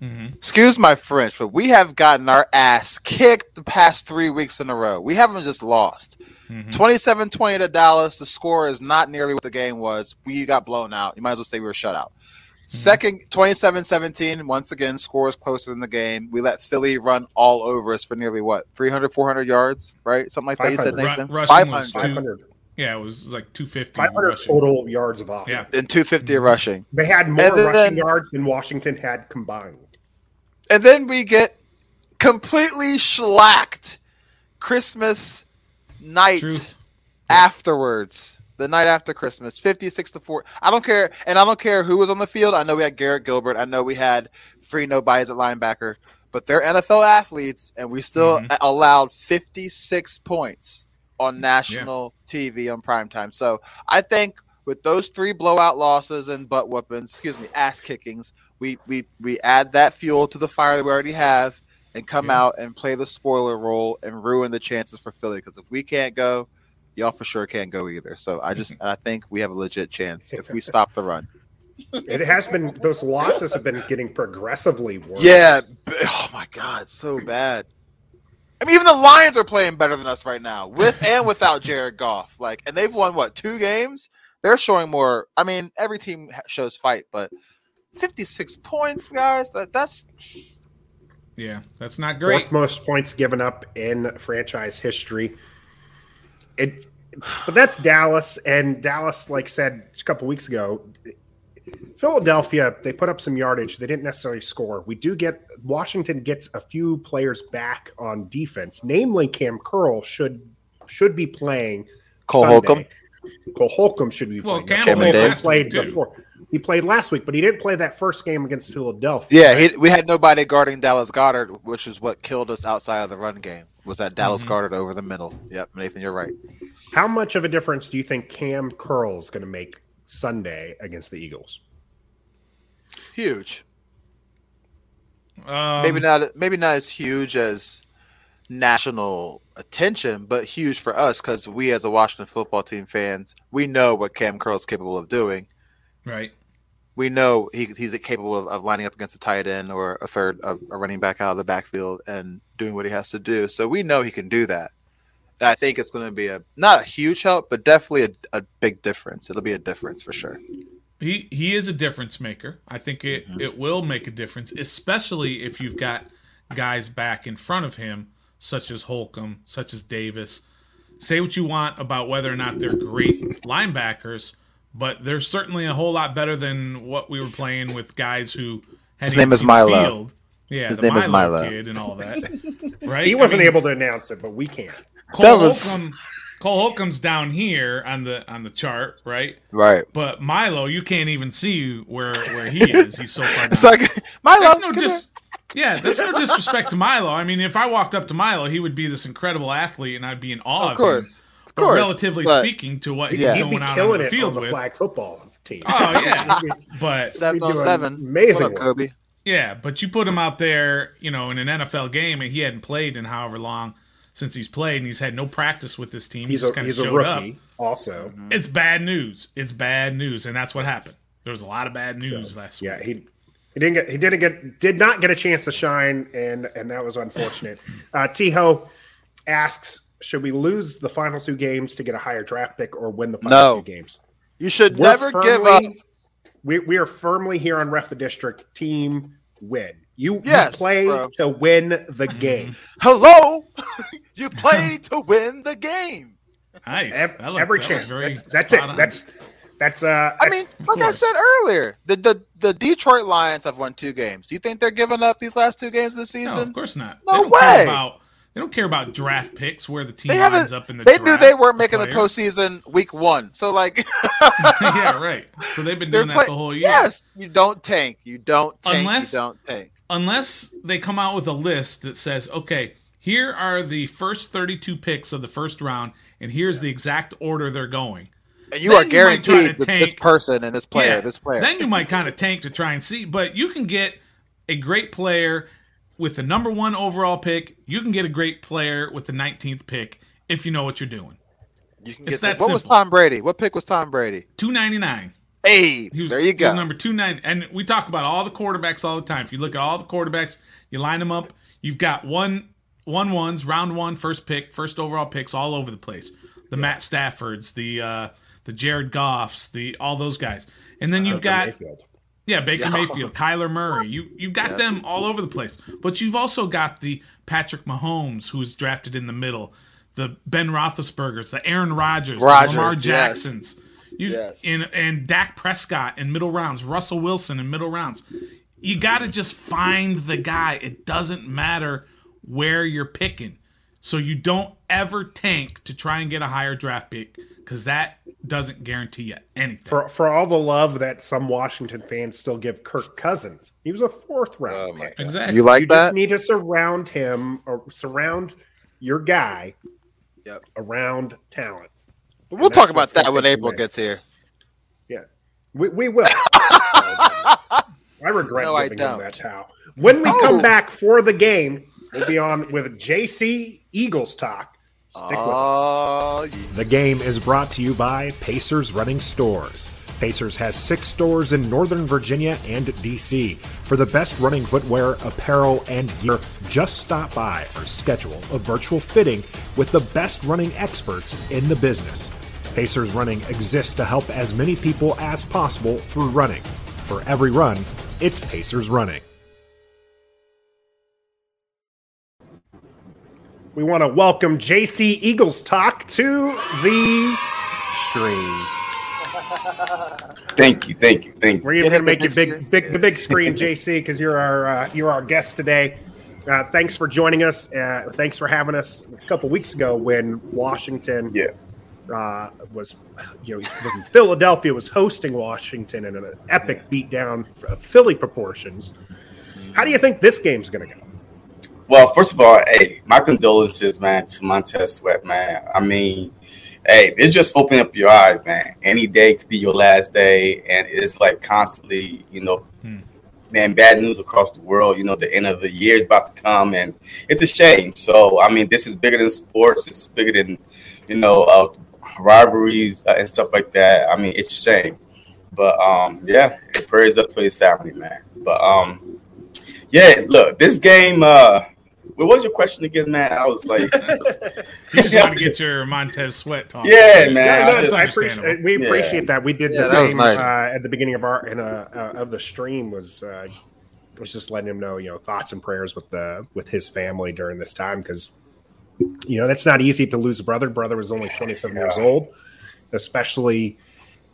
[0.00, 0.34] Mm-hmm.
[0.34, 4.68] Excuse my French, but we have gotten our ass kicked the past three weeks in
[4.68, 5.00] a row.
[5.00, 6.20] We haven't just lost.
[6.50, 6.70] Mm-hmm.
[6.70, 8.18] 27 20 to Dallas.
[8.18, 10.14] The score is not nearly what the game was.
[10.24, 11.14] We got blown out.
[11.16, 12.12] You might as well say we were shut out.
[12.12, 12.76] Mm-hmm.
[12.76, 14.46] Second, 27 17.
[14.46, 16.28] Once again, scores closer than the game.
[16.30, 18.66] We let Philly run all over us for nearly what?
[18.74, 20.30] 300, 400 yards, right?
[20.30, 20.72] Something like that.
[20.72, 21.28] You said, Nathan?
[21.28, 21.90] Ru- 500.
[21.90, 22.44] 500.
[22.76, 23.96] Yeah, it was like 250.
[23.96, 24.54] 500 rushing.
[24.54, 25.48] total yards of offense.
[25.48, 25.78] Yeah.
[25.78, 26.44] And 250 mm-hmm.
[26.44, 26.86] rushing.
[26.92, 29.78] They had more then, rushing yards than Washington had combined.
[30.70, 31.56] And then we get
[32.18, 33.98] completely shellacked
[34.58, 35.44] Christmas
[36.00, 36.74] night Truth.
[37.28, 38.40] afterwards.
[38.58, 40.44] The night after Christmas, 56 to 4.
[40.62, 41.10] I don't care.
[41.26, 42.54] And I don't care who was on the field.
[42.54, 43.58] I know we had Garrett Gilbert.
[43.58, 44.30] I know we had
[44.62, 45.96] free no buys at linebacker,
[46.32, 48.54] but they're NFL athletes, and we still mm-hmm.
[48.62, 50.86] allowed 56 points
[51.18, 52.40] on national yeah.
[52.40, 53.34] TV on primetime.
[53.34, 58.32] So I think with those three blowout losses and butt whoopings, excuse me, ass kickings,
[58.58, 61.60] we we we add that fuel to the fire that we already have
[61.94, 62.40] and come yeah.
[62.42, 65.38] out and play the spoiler role and ruin the chances for Philly.
[65.38, 66.48] Because if we can't go,
[66.94, 68.16] y'all for sure can't go either.
[68.16, 68.86] So I just mm-hmm.
[68.86, 71.28] I think we have a legit chance if we stop the run.
[71.92, 75.22] It has been those losses have been getting progressively worse.
[75.22, 75.60] Yeah.
[75.88, 77.66] Oh my god, so bad.
[78.60, 81.60] I mean, even the Lions are playing better than us right now, with and without
[81.60, 82.40] Jared Goff.
[82.40, 84.08] Like, and they've won what two games?
[84.42, 85.26] They're showing more.
[85.36, 87.30] I mean, every team shows fight, but
[87.96, 89.50] 56 points, guys.
[89.50, 90.06] That, that's
[91.36, 92.42] yeah, that's not great.
[92.42, 95.36] Fourth most points given up in franchise history.
[96.56, 96.86] It,
[97.44, 100.82] but that's Dallas, and Dallas, like said a couple weeks ago,
[101.96, 103.76] Philadelphia they put up some yardage.
[103.78, 104.82] They didn't necessarily score.
[104.86, 110.40] We do get Washington gets a few players back on defense, namely Cam Curl should
[110.86, 111.86] should be playing.
[112.26, 112.54] Cole Sunday.
[112.54, 112.84] Holcomb.
[113.56, 114.82] Cole Holcomb should be well, playing.
[114.82, 116.24] Cam Holcomb played before.
[116.50, 119.40] He played last week, but he didn't play that first game against Philadelphia.
[119.40, 123.10] Yeah, he, we had nobody guarding Dallas Goedert, which is what killed us outside of
[123.10, 123.64] the run game.
[123.84, 124.52] Was that Dallas mm-hmm.
[124.52, 125.34] Goedert over the middle?
[125.50, 126.32] Yep, Nathan, you're right.
[126.92, 130.74] How much of a difference do you think Cam Curl is going to make Sunday
[130.80, 131.60] against the Eagles?
[133.14, 133.64] Huge.
[135.46, 136.34] Um, maybe not.
[136.34, 137.82] Maybe not as huge as
[138.48, 143.66] national attention, but huge for us because we, as a Washington football team fans, we
[143.66, 145.46] know what Cam Curl is capable of doing.
[146.06, 146.32] Right.
[146.94, 150.06] We know he, he's capable of, of, lining up against a tight end or a
[150.06, 153.18] third, a, a running back out of the backfield and doing what he has to
[153.18, 153.48] do.
[153.48, 154.70] So we know he can do that.
[155.40, 158.38] And I think it's going to be a not a huge help, but definitely a,
[158.38, 159.28] a big difference.
[159.28, 160.40] It'll be a difference for sure.
[160.98, 162.60] He he is a difference maker.
[162.66, 163.40] I think it mm-hmm.
[163.40, 166.06] it will make a difference, especially if you've got
[166.54, 170.42] guys back in front of him, such as Holcomb, such as Davis.
[170.98, 174.34] Say what you want about whether or not they're great linebackers,
[174.76, 178.62] but they're certainly a whole lot better than what we were playing with guys who
[178.98, 179.82] had his name is Milo.
[179.84, 180.14] Field.
[180.48, 182.18] Yeah, his name Milo is Milo kid and all that.
[182.82, 183.06] Right?
[183.06, 184.70] He wasn't I mean, able to announce it, but we can.
[185.12, 185.72] Cole was...
[185.72, 185.92] Holcomb,
[186.38, 189.36] Cole Holcomb's down here on the on the chart, right?
[189.50, 189.84] Right.
[189.92, 192.96] But Milo, you can't even see where where he is.
[192.96, 193.44] He's so far.
[193.48, 193.52] Down.
[193.52, 194.58] It's like Milo.
[194.58, 195.08] no dis-
[195.54, 197.08] yeah, there's no disrespect to Milo.
[197.08, 200.04] I mean, if I walked up to Milo, he would be this incredible athlete, and
[200.04, 201.18] I'd be in awe of, course.
[201.18, 201.25] Him.
[201.56, 201.76] Of course.
[201.76, 203.38] Relatively but, speaking to what he's yeah.
[203.38, 204.50] going out on the field on the with.
[204.50, 205.62] flag football team.
[205.66, 206.40] Oh yeah,
[206.80, 208.88] but seven on seven, amazing, up, Kobe.
[209.24, 212.40] Yeah, but you put him out there, you know, in an NFL game, and he
[212.40, 213.74] hadn't played in however long
[214.12, 216.28] since he's played, and he's had no practice with this team.
[216.28, 217.36] He's, he's a, he's a rookie, up.
[217.58, 218.12] also.
[218.30, 219.28] It's bad news.
[219.34, 220.96] It's bad news, and that's what happened.
[221.24, 222.86] There was a lot of bad news so, last yeah, week.
[222.86, 223.06] Yeah, he
[223.54, 226.70] he didn't get he didn't get did not get a chance to shine, and and
[226.70, 227.58] that was unfortunate.
[227.94, 228.68] uh, Tiho
[229.26, 232.90] asks, should we lose the final two games to get a higher draft pick, or
[232.90, 233.56] win the final no.
[233.60, 234.00] two games?
[234.38, 235.62] You should We're never firmly, give up.
[236.44, 238.44] We, we are firmly here on Ref the District.
[238.54, 239.72] Team win.
[239.96, 241.08] You, yes, you play bro.
[241.12, 242.54] to win the game.
[242.82, 243.44] Hello,
[244.14, 246.16] you play to win the game.
[246.66, 246.92] Nice.
[246.94, 247.88] Every, every chance.
[247.88, 248.60] That's, that's it.
[248.60, 248.76] On.
[248.76, 249.06] That's
[249.58, 250.16] that's uh.
[250.20, 254.28] I mean, like I said earlier, the, the the Detroit Lions have won two games.
[254.28, 256.34] Do you think they're giving up these last two games of the season?
[256.34, 256.98] No, of course not.
[257.08, 257.64] No way.
[257.64, 258.00] About,
[258.36, 260.84] they don't care about draft picks where the team they lines up in the.
[260.84, 260.98] Draft.
[260.98, 263.78] They knew they weren't making the postseason week one, so like.
[264.60, 265.26] yeah, right.
[265.40, 266.64] So they've been doing that the whole year.
[266.64, 267.96] Yes, you don't tank.
[268.04, 268.76] You don't tank.
[268.76, 273.32] Unless, you don't tank unless they come out with a list that says, okay, here
[273.32, 277.66] are the first 32 picks of the first round, and here's the exact order they're
[277.66, 278.08] going.
[278.52, 281.40] And you then are guaranteed you this person and this player, yeah, this player.
[281.40, 283.94] Then you might kind of tank to try and see, but you can get
[284.48, 285.48] a great player
[285.98, 287.56] with the number one overall pick.
[287.66, 290.88] You can get a great player with the 19th pick if you know what you're
[290.88, 291.16] doing.
[291.84, 292.28] You can it's get that.
[292.38, 292.52] What simple.
[292.54, 293.20] was Tom Brady?
[293.20, 294.26] What pick was Tom Brady?
[294.36, 295.12] 299.
[295.44, 296.52] Hey, was, there you go.
[296.52, 299.24] number two nine, and we talk about all the quarterbacks all the time.
[299.24, 300.38] If you look at all the quarterbacks,
[300.70, 301.28] you line them up.
[301.60, 302.48] You've got one
[302.82, 306.10] one ones, round one, first pick, first overall picks all over the place.
[306.50, 306.62] The yeah.
[306.62, 308.08] Matt Staffords, the uh,
[308.42, 310.48] the Jared Goffs, the all those guys,
[310.80, 311.84] and then you've got Mayfield.
[312.26, 312.70] Yeah Baker yeah.
[312.70, 313.88] Mayfield, Kyler Murray.
[313.88, 314.56] You you've got yeah.
[314.56, 319.06] them all over the place, but you've also got the Patrick Mahomes, who's drafted in
[319.06, 319.54] the middle,
[319.94, 323.56] the Ben Roethlisberger's, the Aaron Rodgers, Rodgers the Lamar Jacksons.
[323.56, 323.62] Yes.
[323.98, 324.40] You yes.
[324.44, 328.02] and and Dak Prescott in middle rounds, Russell Wilson in middle rounds.
[328.58, 330.54] You got to just find the guy.
[330.54, 331.86] It doesn't matter
[332.22, 333.38] where you're picking.
[333.80, 338.00] So you don't ever tank to try and get a higher draft pick because that
[338.26, 339.64] doesn't guarantee you anything.
[339.64, 343.82] For for all the love that some Washington fans still give Kirk Cousins, he was
[343.82, 344.98] a fourth round oh pick.
[344.98, 345.36] Exactly.
[345.36, 345.74] You like you that?
[345.74, 348.34] just need to surround him or surround
[348.80, 349.54] your guy
[350.24, 350.44] yep.
[350.56, 351.70] around talent.
[352.28, 354.00] But we'll talk about that when April gets here.
[354.88, 355.04] Yeah,
[355.54, 356.08] we, we will.
[356.34, 359.52] I regret no, giving I him that towel.
[359.76, 360.20] When we oh.
[360.20, 364.55] come back for the game, we'll be on with JC Eagles talk.
[364.96, 365.26] Stick with us.
[365.28, 369.70] Ah, the game is brought to you by Pacers Running Stores.
[370.00, 373.36] Pacers has six stores in Northern Virginia and DC.
[373.36, 378.80] For the best running footwear, apparel, and gear, just stop by or schedule a virtual
[378.80, 379.22] fitting
[379.56, 382.10] with the best running experts in the business.
[382.54, 386.42] Pacers Running exists to help as many people as possible through running.
[386.88, 387.58] For every run,
[388.00, 389.02] it's Pacers Running.
[393.56, 397.18] We want to welcome JC Eagles Talk to the
[397.88, 398.46] stream.
[400.36, 401.46] Thank you, thank you, thank you.
[401.46, 404.70] We're going to make you big, big, the big screen, JC, because you're our uh,
[404.74, 405.78] you're our guest today.
[406.28, 407.50] Uh, thanks for joining us.
[407.50, 411.28] Uh, thanks for having us a couple weeks ago when Washington yeah.
[411.90, 412.76] Uh, was,
[413.24, 413.48] you know,
[413.90, 416.82] Philadelphia was hosting Washington in an epic yeah.
[416.82, 418.74] beatdown of Philly proportions.
[419.54, 420.85] How do you think this game's going to go?
[421.68, 425.42] Well, first of all, hey, my condolences, man, to Montez Sweat, man.
[425.52, 426.12] I mean,
[426.64, 428.54] hey, it's just open up your eyes, man.
[428.62, 432.78] Any day could be your last day, and it's like constantly, you know, hmm.
[433.32, 434.78] man, bad news across the world.
[434.78, 436.72] You know, the end of the year is about to come, and
[437.08, 437.74] it's a shame.
[437.74, 439.66] So, I mean, this is bigger than sports.
[439.66, 440.38] It's bigger than,
[440.86, 441.52] you know, uh,
[441.98, 443.88] rivalries uh, and stuff like that.
[443.90, 444.78] I mean, it's a shame.
[445.32, 448.02] But um, yeah, prayers up for his family, man.
[448.18, 449.00] But um,
[449.70, 451.40] yeah, look, this game, uh,
[451.96, 453.12] what was your question again, man?
[453.12, 453.62] I was like,
[454.74, 456.66] you just want to get your Montez Sweat talk.
[456.66, 457.14] Yeah, man.
[457.14, 459.06] Yeah, no, I, I appreciate, we appreciate yeah.
[459.06, 459.24] that.
[459.24, 460.18] We did yeah, the same nice.
[460.18, 463.28] uh, at the beginning of our in a, uh, of the stream was uh,
[463.98, 467.12] was just letting him know, you know, thoughts and prayers with the with his family
[467.12, 468.10] during this time because
[469.06, 470.50] you know that's not easy to lose a brother.
[470.50, 471.62] Brother was only 27 yeah.
[471.62, 472.08] years old,
[472.72, 473.56] especially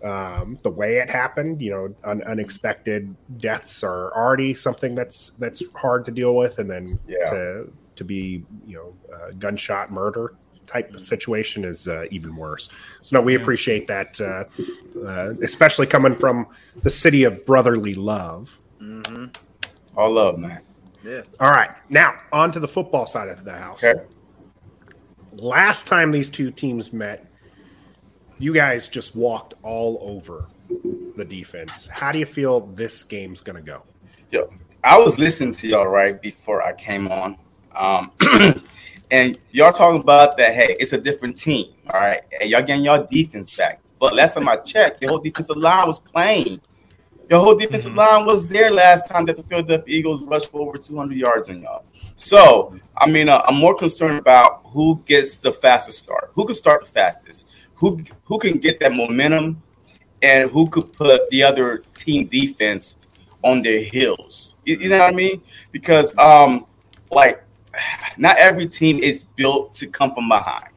[0.03, 1.61] um, the way it happened.
[1.63, 6.71] You know, un- unexpected deaths are already something that's that's hard to deal with, and
[6.71, 7.25] then yeah.
[7.27, 10.35] to to be you know gunshot murder
[10.67, 12.71] type situation is uh, even worse.
[13.01, 14.45] So no, we appreciate that, uh,
[15.07, 16.47] uh, especially coming from
[16.83, 18.61] the city of brotherly love.
[18.81, 19.27] Mm-hmm.
[19.97, 20.61] All love, man.
[21.05, 21.23] Yeah.
[21.41, 23.85] All right, now on to the football side of the house.
[23.85, 24.03] Okay.
[25.33, 27.27] Last time these two teams met,
[28.43, 30.49] you guys just walked all over
[31.17, 31.87] the defense.
[31.87, 33.85] How do you feel this game's going to go?
[34.33, 34.53] Yo,
[34.83, 37.39] I was listening to y'all right before I came on.
[37.77, 38.11] Um,
[39.13, 42.23] and y'all talking about that, hey, it's a different team, all right?
[42.41, 43.81] And y'all getting y'all defense back.
[44.01, 46.61] But last time I checked, your whole defensive line was playing.
[47.31, 48.01] Your whole defensive mm-hmm.
[48.01, 51.63] line was there last time that the Philadelphia Eagles rushed for over 200 yards on
[51.63, 51.85] y'all.
[52.17, 56.33] So, I mean, uh, I'm more concerned about who gets the fastest start.
[56.35, 57.49] Who can start the fastest?
[57.83, 59.61] Who who can get that momentum
[60.23, 62.97] and who could put the other team defense
[63.43, 64.55] on their heels.
[64.65, 65.43] You, you know what I mean?
[65.73, 66.65] Because um,
[67.11, 67.43] like
[68.17, 70.69] not every team is built to come from behind.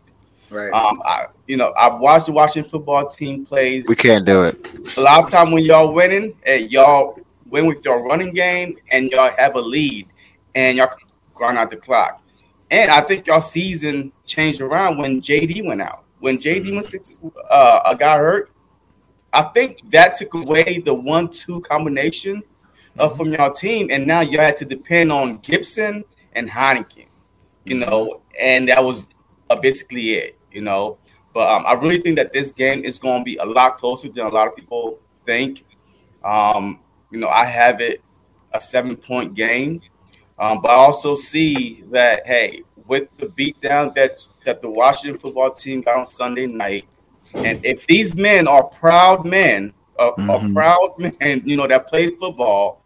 [0.49, 0.73] Right.
[0.73, 3.83] Um, I, you know, I've watched the Washington football team play.
[3.87, 4.97] We can't do it.
[4.97, 9.11] A lot of time when y'all winning, and y'all win with your running game, and
[9.11, 10.07] y'all have a lead,
[10.55, 10.95] and y'all
[11.35, 12.23] grind out the clock.
[12.71, 17.19] And I think y'all season changed around when JD went out when JD was
[17.51, 18.49] uh, got hurt,
[19.31, 22.41] I think that took away the one-two combination
[22.97, 27.05] uh, from your team, and now you had to depend on Gibson and Heineken,
[27.63, 29.07] you know, and that was
[29.51, 30.97] uh, basically it, you know.
[31.31, 34.09] But um, I really think that this game is going to be a lot closer
[34.09, 35.63] than a lot of people think.
[36.23, 36.79] Um,
[37.11, 38.01] you know, I have it
[38.51, 39.79] a seven-point game,
[40.39, 45.51] um, but I also see that hey, with the beatdown that that the Washington football
[45.51, 46.85] team got on Sunday night,
[47.33, 50.29] and if these men are proud men, uh, mm-hmm.
[50.29, 52.81] are proud men, you know that play football,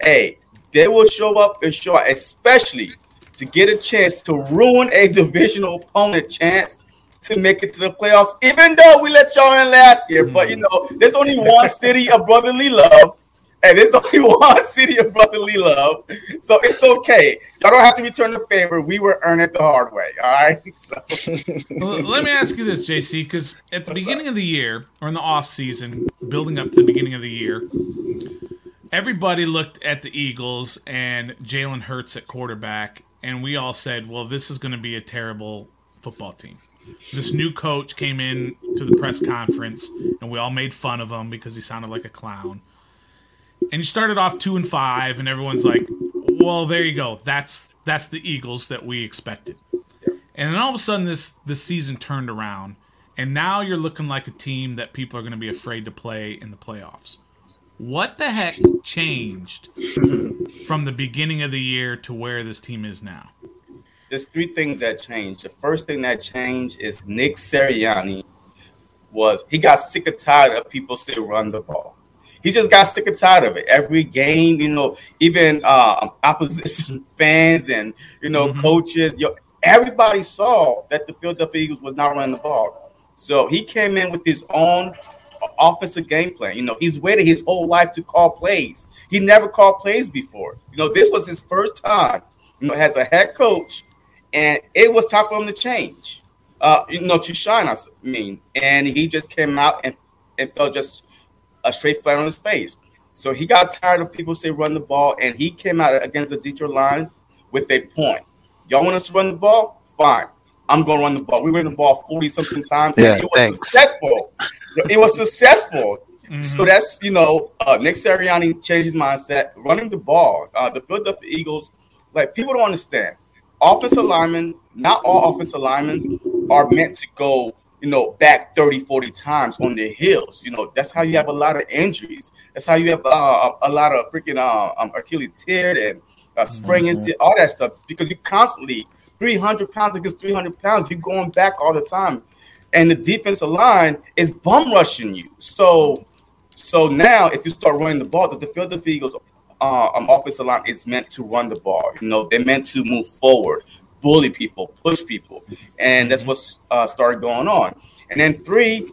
[0.00, 0.38] hey,
[0.72, 2.92] they will show up and show out, especially
[3.34, 6.78] to get a chance to ruin a divisional opponent chance
[7.22, 10.24] to make it to the playoffs, even though we let y'all in last year.
[10.24, 10.34] Mm-hmm.
[10.34, 13.16] But you know, there's only one city of brotherly love,
[13.62, 16.04] and there's only one city of brotherly love,
[16.40, 17.38] so it's okay.
[17.60, 18.80] Y'all don't have to return the favor.
[18.80, 20.10] We were earning it the hard way.
[20.22, 20.62] All right.
[20.78, 20.94] So.
[21.70, 24.30] let me ask you this, JC, because at the What's beginning that?
[24.30, 27.28] of the year or in the off season, building up to the beginning of the
[27.28, 27.68] year,
[28.90, 34.24] everybody looked at the Eagles and Jalen Hurts at quarterback, and we all said, "Well,
[34.24, 35.68] this is going to be a terrible
[36.00, 36.58] football team."
[37.12, 39.86] This new coach came in to the press conference,
[40.20, 42.62] and we all made fun of him because he sounded like a clown
[43.72, 45.86] and you started off two and five, and everyone's like,
[46.40, 47.20] "Well, there you go.
[47.24, 49.58] That's that's the Eagles that we expected."
[50.34, 52.76] And then all of a sudden, this this season turned around,
[53.16, 55.90] and now you're looking like a team that people are going to be afraid to
[55.90, 57.18] play in the playoffs.
[57.78, 59.70] What the heck changed
[60.66, 63.30] from the beginning of the year to where this team is now?
[64.10, 65.44] There's three things that changed.
[65.44, 68.24] The first thing that changed is Nick Sirianni
[69.12, 71.96] was he got sick and tired of people still run the ball
[72.42, 73.66] he just got sick and tired of it.
[73.66, 78.60] Every game, you know, even uh, opposition fans and you know mm-hmm.
[78.60, 82.92] coaches, you know, everybody saw that the Philadelphia Eagles was not running the ball.
[83.14, 84.94] So he came in with his own
[85.58, 86.56] offensive game plan.
[86.56, 88.86] You know, he's waited his whole life to call plays.
[89.10, 90.56] He never called plays before.
[90.70, 92.22] You know, this was his first time.
[92.60, 93.84] You know, as a head coach,
[94.32, 96.22] and it was time for him to change.
[96.60, 97.68] Uh, you know, to shine.
[97.68, 99.96] I mean, and he just came out and
[100.38, 101.04] and felt just
[101.64, 102.76] a straight flat on his face.
[103.14, 106.30] So he got tired of people say run the ball, and he came out against
[106.30, 107.14] the Detroit Lions
[107.50, 108.24] with a point.
[108.68, 109.82] Y'all want us to run the ball?
[109.98, 110.26] Fine.
[110.68, 111.42] I'm going to run the ball.
[111.42, 112.94] We ran the ball 40 something times.
[112.96, 113.58] Yeah, it was thanks.
[113.58, 114.32] successful.
[114.88, 115.98] It was successful.
[116.30, 116.42] Mm-hmm.
[116.44, 120.48] So that's, you know, uh, Nick Sirianni changed his mindset, running the ball.
[120.54, 121.72] Uh, the Philadelphia Eagles,
[122.14, 123.16] like, people don't understand.
[123.60, 129.10] Offensive linemen, not all offensive linemen are meant to go you know, back 30, 40
[129.10, 130.44] times on their heels.
[130.44, 132.32] You know, that's how you have a lot of injuries.
[132.54, 136.02] That's how you have uh, a lot of freaking uh, um, Achilles tear and
[136.36, 137.10] uh, spring mm-hmm.
[137.20, 138.86] all that stuff because you constantly
[139.18, 142.22] 300 pounds against 300 pounds, you're going back all the time.
[142.72, 145.30] And the defensive line is bum rushing you.
[145.38, 146.06] So,
[146.54, 149.14] so now if you start running the ball, the Philadelphia Eagles
[149.60, 151.92] uh, um, offensive line is meant to run the ball.
[152.00, 153.64] You know, they're meant to move forward,
[154.00, 155.44] bully people, push people,
[155.78, 156.38] and that's what
[156.70, 157.78] uh, started going on.
[158.10, 158.92] And then three,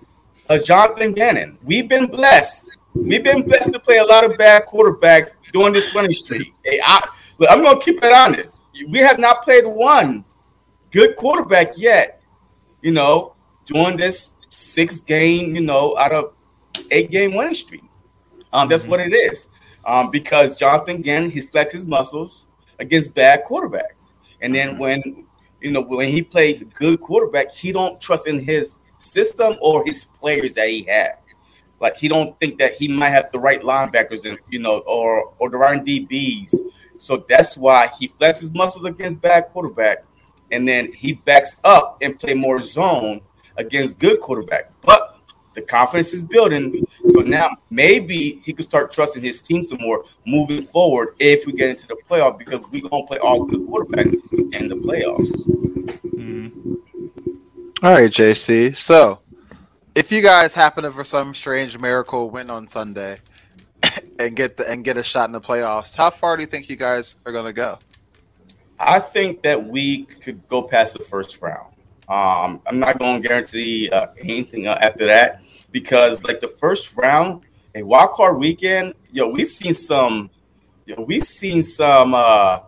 [0.49, 1.57] uh, Jonathan Gannon.
[1.63, 2.69] We've been blessed.
[2.93, 6.53] We've been blessed to play a lot of bad quarterbacks during this winning streak.
[6.63, 7.07] Hey, I,
[7.49, 8.63] I'm going to keep it honest.
[8.89, 10.23] We have not played one
[10.91, 12.21] good quarterback yet.
[12.81, 16.33] You know, during this six game, you know, out of
[16.91, 17.83] eight game winning streak.
[18.53, 18.91] Um, that's mm-hmm.
[18.91, 19.49] what it is.
[19.85, 22.45] Um, because Jonathan Gannon, he flexes his muscles
[22.79, 24.11] against bad quarterbacks.
[24.41, 24.79] And then mm-hmm.
[24.79, 25.25] when
[25.61, 30.05] you know when he plays good quarterback, he don't trust in his system or his
[30.05, 31.17] players that he had.
[31.79, 35.33] Like he don't think that he might have the right linebackers and you know or
[35.39, 36.55] or the right DBs.
[36.97, 40.03] So that's why he flexes muscles against bad quarterback,
[40.51, 43.21] and then he backs up and play more zone
[43.57, 44.71] against good quarterback.
[44.81, 44.96] But
[45.57, 46.85] the confidence is building.
[47.11, 51.53] So now maybe he could start trusting his team some more moving forward if we
[51.53, 54.13] get into the playoff because we're gonna play all good quarterbacks
[54.55, 55.31] in the playoffs.
[56.13, 56.73] Mm-hmm.
[57.83, 58.77] All right, JC.
[58.77, 59.19] So
[59.95, 63.17] if you guys happen to for some strange miracle win on Sunday
[64.19, 66.69] and get the and get a shot in the playoffs, how far do you think
[66.69, 67.79] you guys are gonna go?
[68.79, 71.73] I think that we could go past the first round.
[72.09, 75.41] Um, I'm not going to guarantee uh, anything uh, after that
[75.71, 77.43] because, like the first round,
[77.75, 80.29] a wild card weekend, yo, we've seen some,
[80.85, 82.61] yo, we've seen some, uh,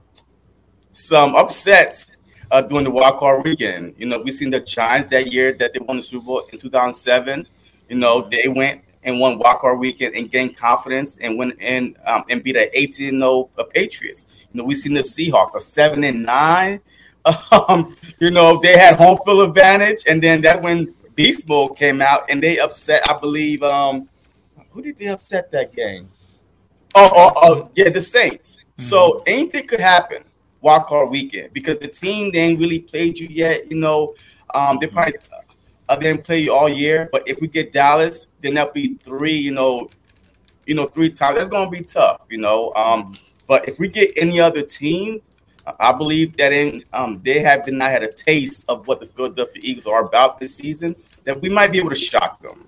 [0.91, 2.07] some upsets
[2.51, 3.95] uh, during the wild card weekend.
[3.97, 6.59] You know, we've seen the Giants that year that they won the Super Bowl in
[6.59, 7.47] 2007.
[7.89, 11.95] You know, they went and won wild card weekend and gained confidence and went and
[12.05, 14.25] um, and beat a 18 0 Patriots.
[14.51, 16.81] You know, we've seen the Seahawks a seven and nine
[17.51, 22.01] um, you know, they had home field advantage, and then that when Beast Mode came
[22.01, 24.07] out, and they upset, I believe, um,
[24.69, 26.07] who did they upset that game?
[26.95, 28.59] Oh, oh, oh yeah, the Saints.
[28.59, 28.83] Mm-hmm.
[28.83, 30.23] So anything could happen
[30.61, 33.69] wild card weekend because the team they ain't really played you yet.
[33.69, 34.13] You know,
[34.55, 35.15] um, they probably
[35.89, 37.09] uh, didn't play you all year.
[37.11, 39.35] But if we get Dallas, then that'll be three.
[39.35, 39.89] You know,
[40.67, 41.35] you know, three times.
[41.35, 42.21] That's gonna be tough.
[42.29, 45.21] You know, um, but if we get any other team,
[45.79, 49.61] I believe that in um, they have not had a taste of what the Philadelphia
[49.65, 50.95] Eagles are about this season.
[51.29, 52.65] That we might be able to shock them.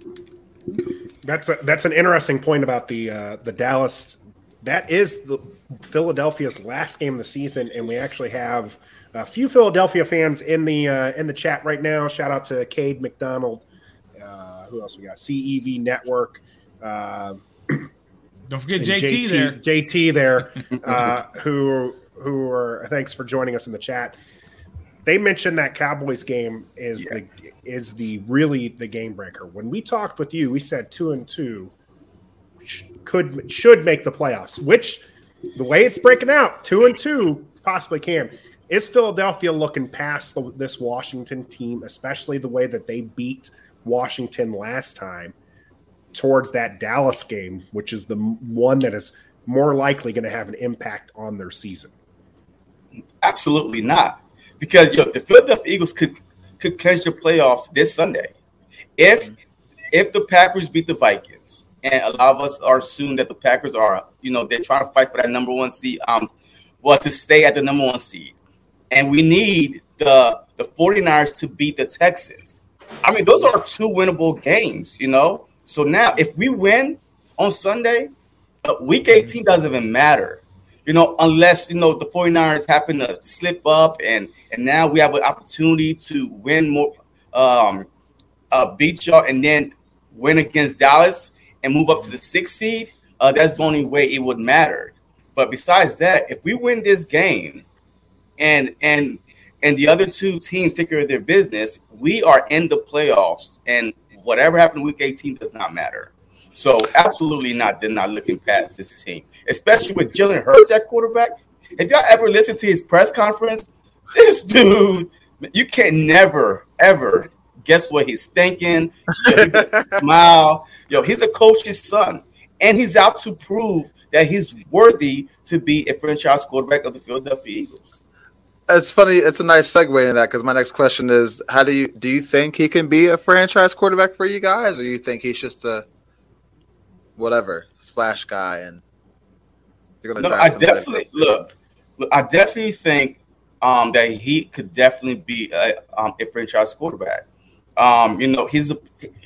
[1.23, 4.17] That's a, that's an interesting point about the uh, the Dallas.
[4.61, 5.39] That is the
[5.81, 8.77] Philadelphia's last game of the season, and we actually have
[9.15, 12.07] a few Philadelphia fans in the uh, in the chat right now.
[12.07, 13.65] Shout out to Cade McDonald.
[14.23, 15.15] Uh, who else we got?
[15.15, 16.43] CEV Network.
[16.83, 17.33] Uh,
[18.47, 19.51] Don't forget JT, JT, there.
[19.53, 20.51] JT there,
[20.83, 24.15] uh, who who are thanks for joining us in the chat.
[25.03, 27.19] They mentioned that Cowboys game is yeah.
[27.19, 29.47] the is the really the game breaker.
[29.47, 31.71] When we talked with you, we said two and two
[33.03, 34.61] could should make the playoffs.
[34.61, 35.01] Which
[35.57, 38.29] the way it's breaking out, two and two possibly can.
[38.69, 43.49] Is Philadelphia looking past the, this Washington team, especially the way that they beat
[43.83, 45.33] Washington last time,
[46.13, 49.11] towards that Dallas game, which is the one that is
[49.45, 51.91] more likely going to have an impact on their season?
[53.23, 54.21] Absolutely not.
[54.61, 56.15] Because yo, the Philadelphia Eagles could
[56.59, 58.31] could clinch the playoffs this Sunday.
[58.95, 59.31] If
[59.91, 63.33] if the Packers beat the Vikings, and a lot of us are assuming that the
[63.33, 66.29] Packers are, you know, they're trying to fight for that number one seed, um,
[66.83, 68.33] well, to stay at the number one seed.
[68.91, 72.61] And we need the the 49ers to beat the Texans.
[73.03, 75.47] I mean, those are two winnable games, you know.
[75.63, 76.99] So now if we win
[77.39, 78.09] on Sunday,
[78.79, 80.40] week 18 doesn't even matter
[80.91, 84.99] you know, unless, you know, the 49ers happen to slip up and and now we
[84.99, 86.93] have an opportunity to win more
[87.31, 87.87] um
[88.51, 89.73] uh beat y'all and then
[90.11, 91.31] win against Dallas
[91.63, 94.91] and move up to the sixth seed, uh, that's the only way it would matter.
[95.33, 97.63] But besides that, if we win this game
[98.37, 99.17] and and
[99.63, 103.59] and the other two teams take care of their business, we are in the playoffs.
[103.65, 106.11] And whatever happened week 18 does not matter.
[106.61, 107.81] So absolutely not.
[107.81, 111.31] They're not looking past this team, especially with Jalen Hurts at quarterback.
[111.71, 113.67] If y'all ever listen to his press conference,
[114.15, 115.09] this dude,
[115.53, 117.31] you can never ever
[117.63, 118.93] guess what he's thinking.
[119.25, 119.45] Yo,
[119.99, 120.67] smile.
[120.87, 122.21] Yo, he's a coach's son,
[122.59, 126.99] and he's out to prove that he's worthy to be a franchise quarterback of the
[126.99, 128.03] Philadelphia Eagles.
[128.69, 129.13] It's funny.
[129.13, 132.07] It's a nice segue in that because my next question is: How do you do
[132.07, 135.39] you think he can be a franchise quarterback for you guys, or you think he's
[135.39, 135.87] just a
[137.15, 138.81] whatever splash guy, and
[140.03, 140.29] you're gonna.
[140.29, 141.55] No, I definitely look,
[141.97, 142.09] look.
[142.11, 143.19] I definitely think
[143.61, 147.27] um, that he could definitely be a, um, a franchise quarterback.
[147.77, 148.77] Um, you know, he's a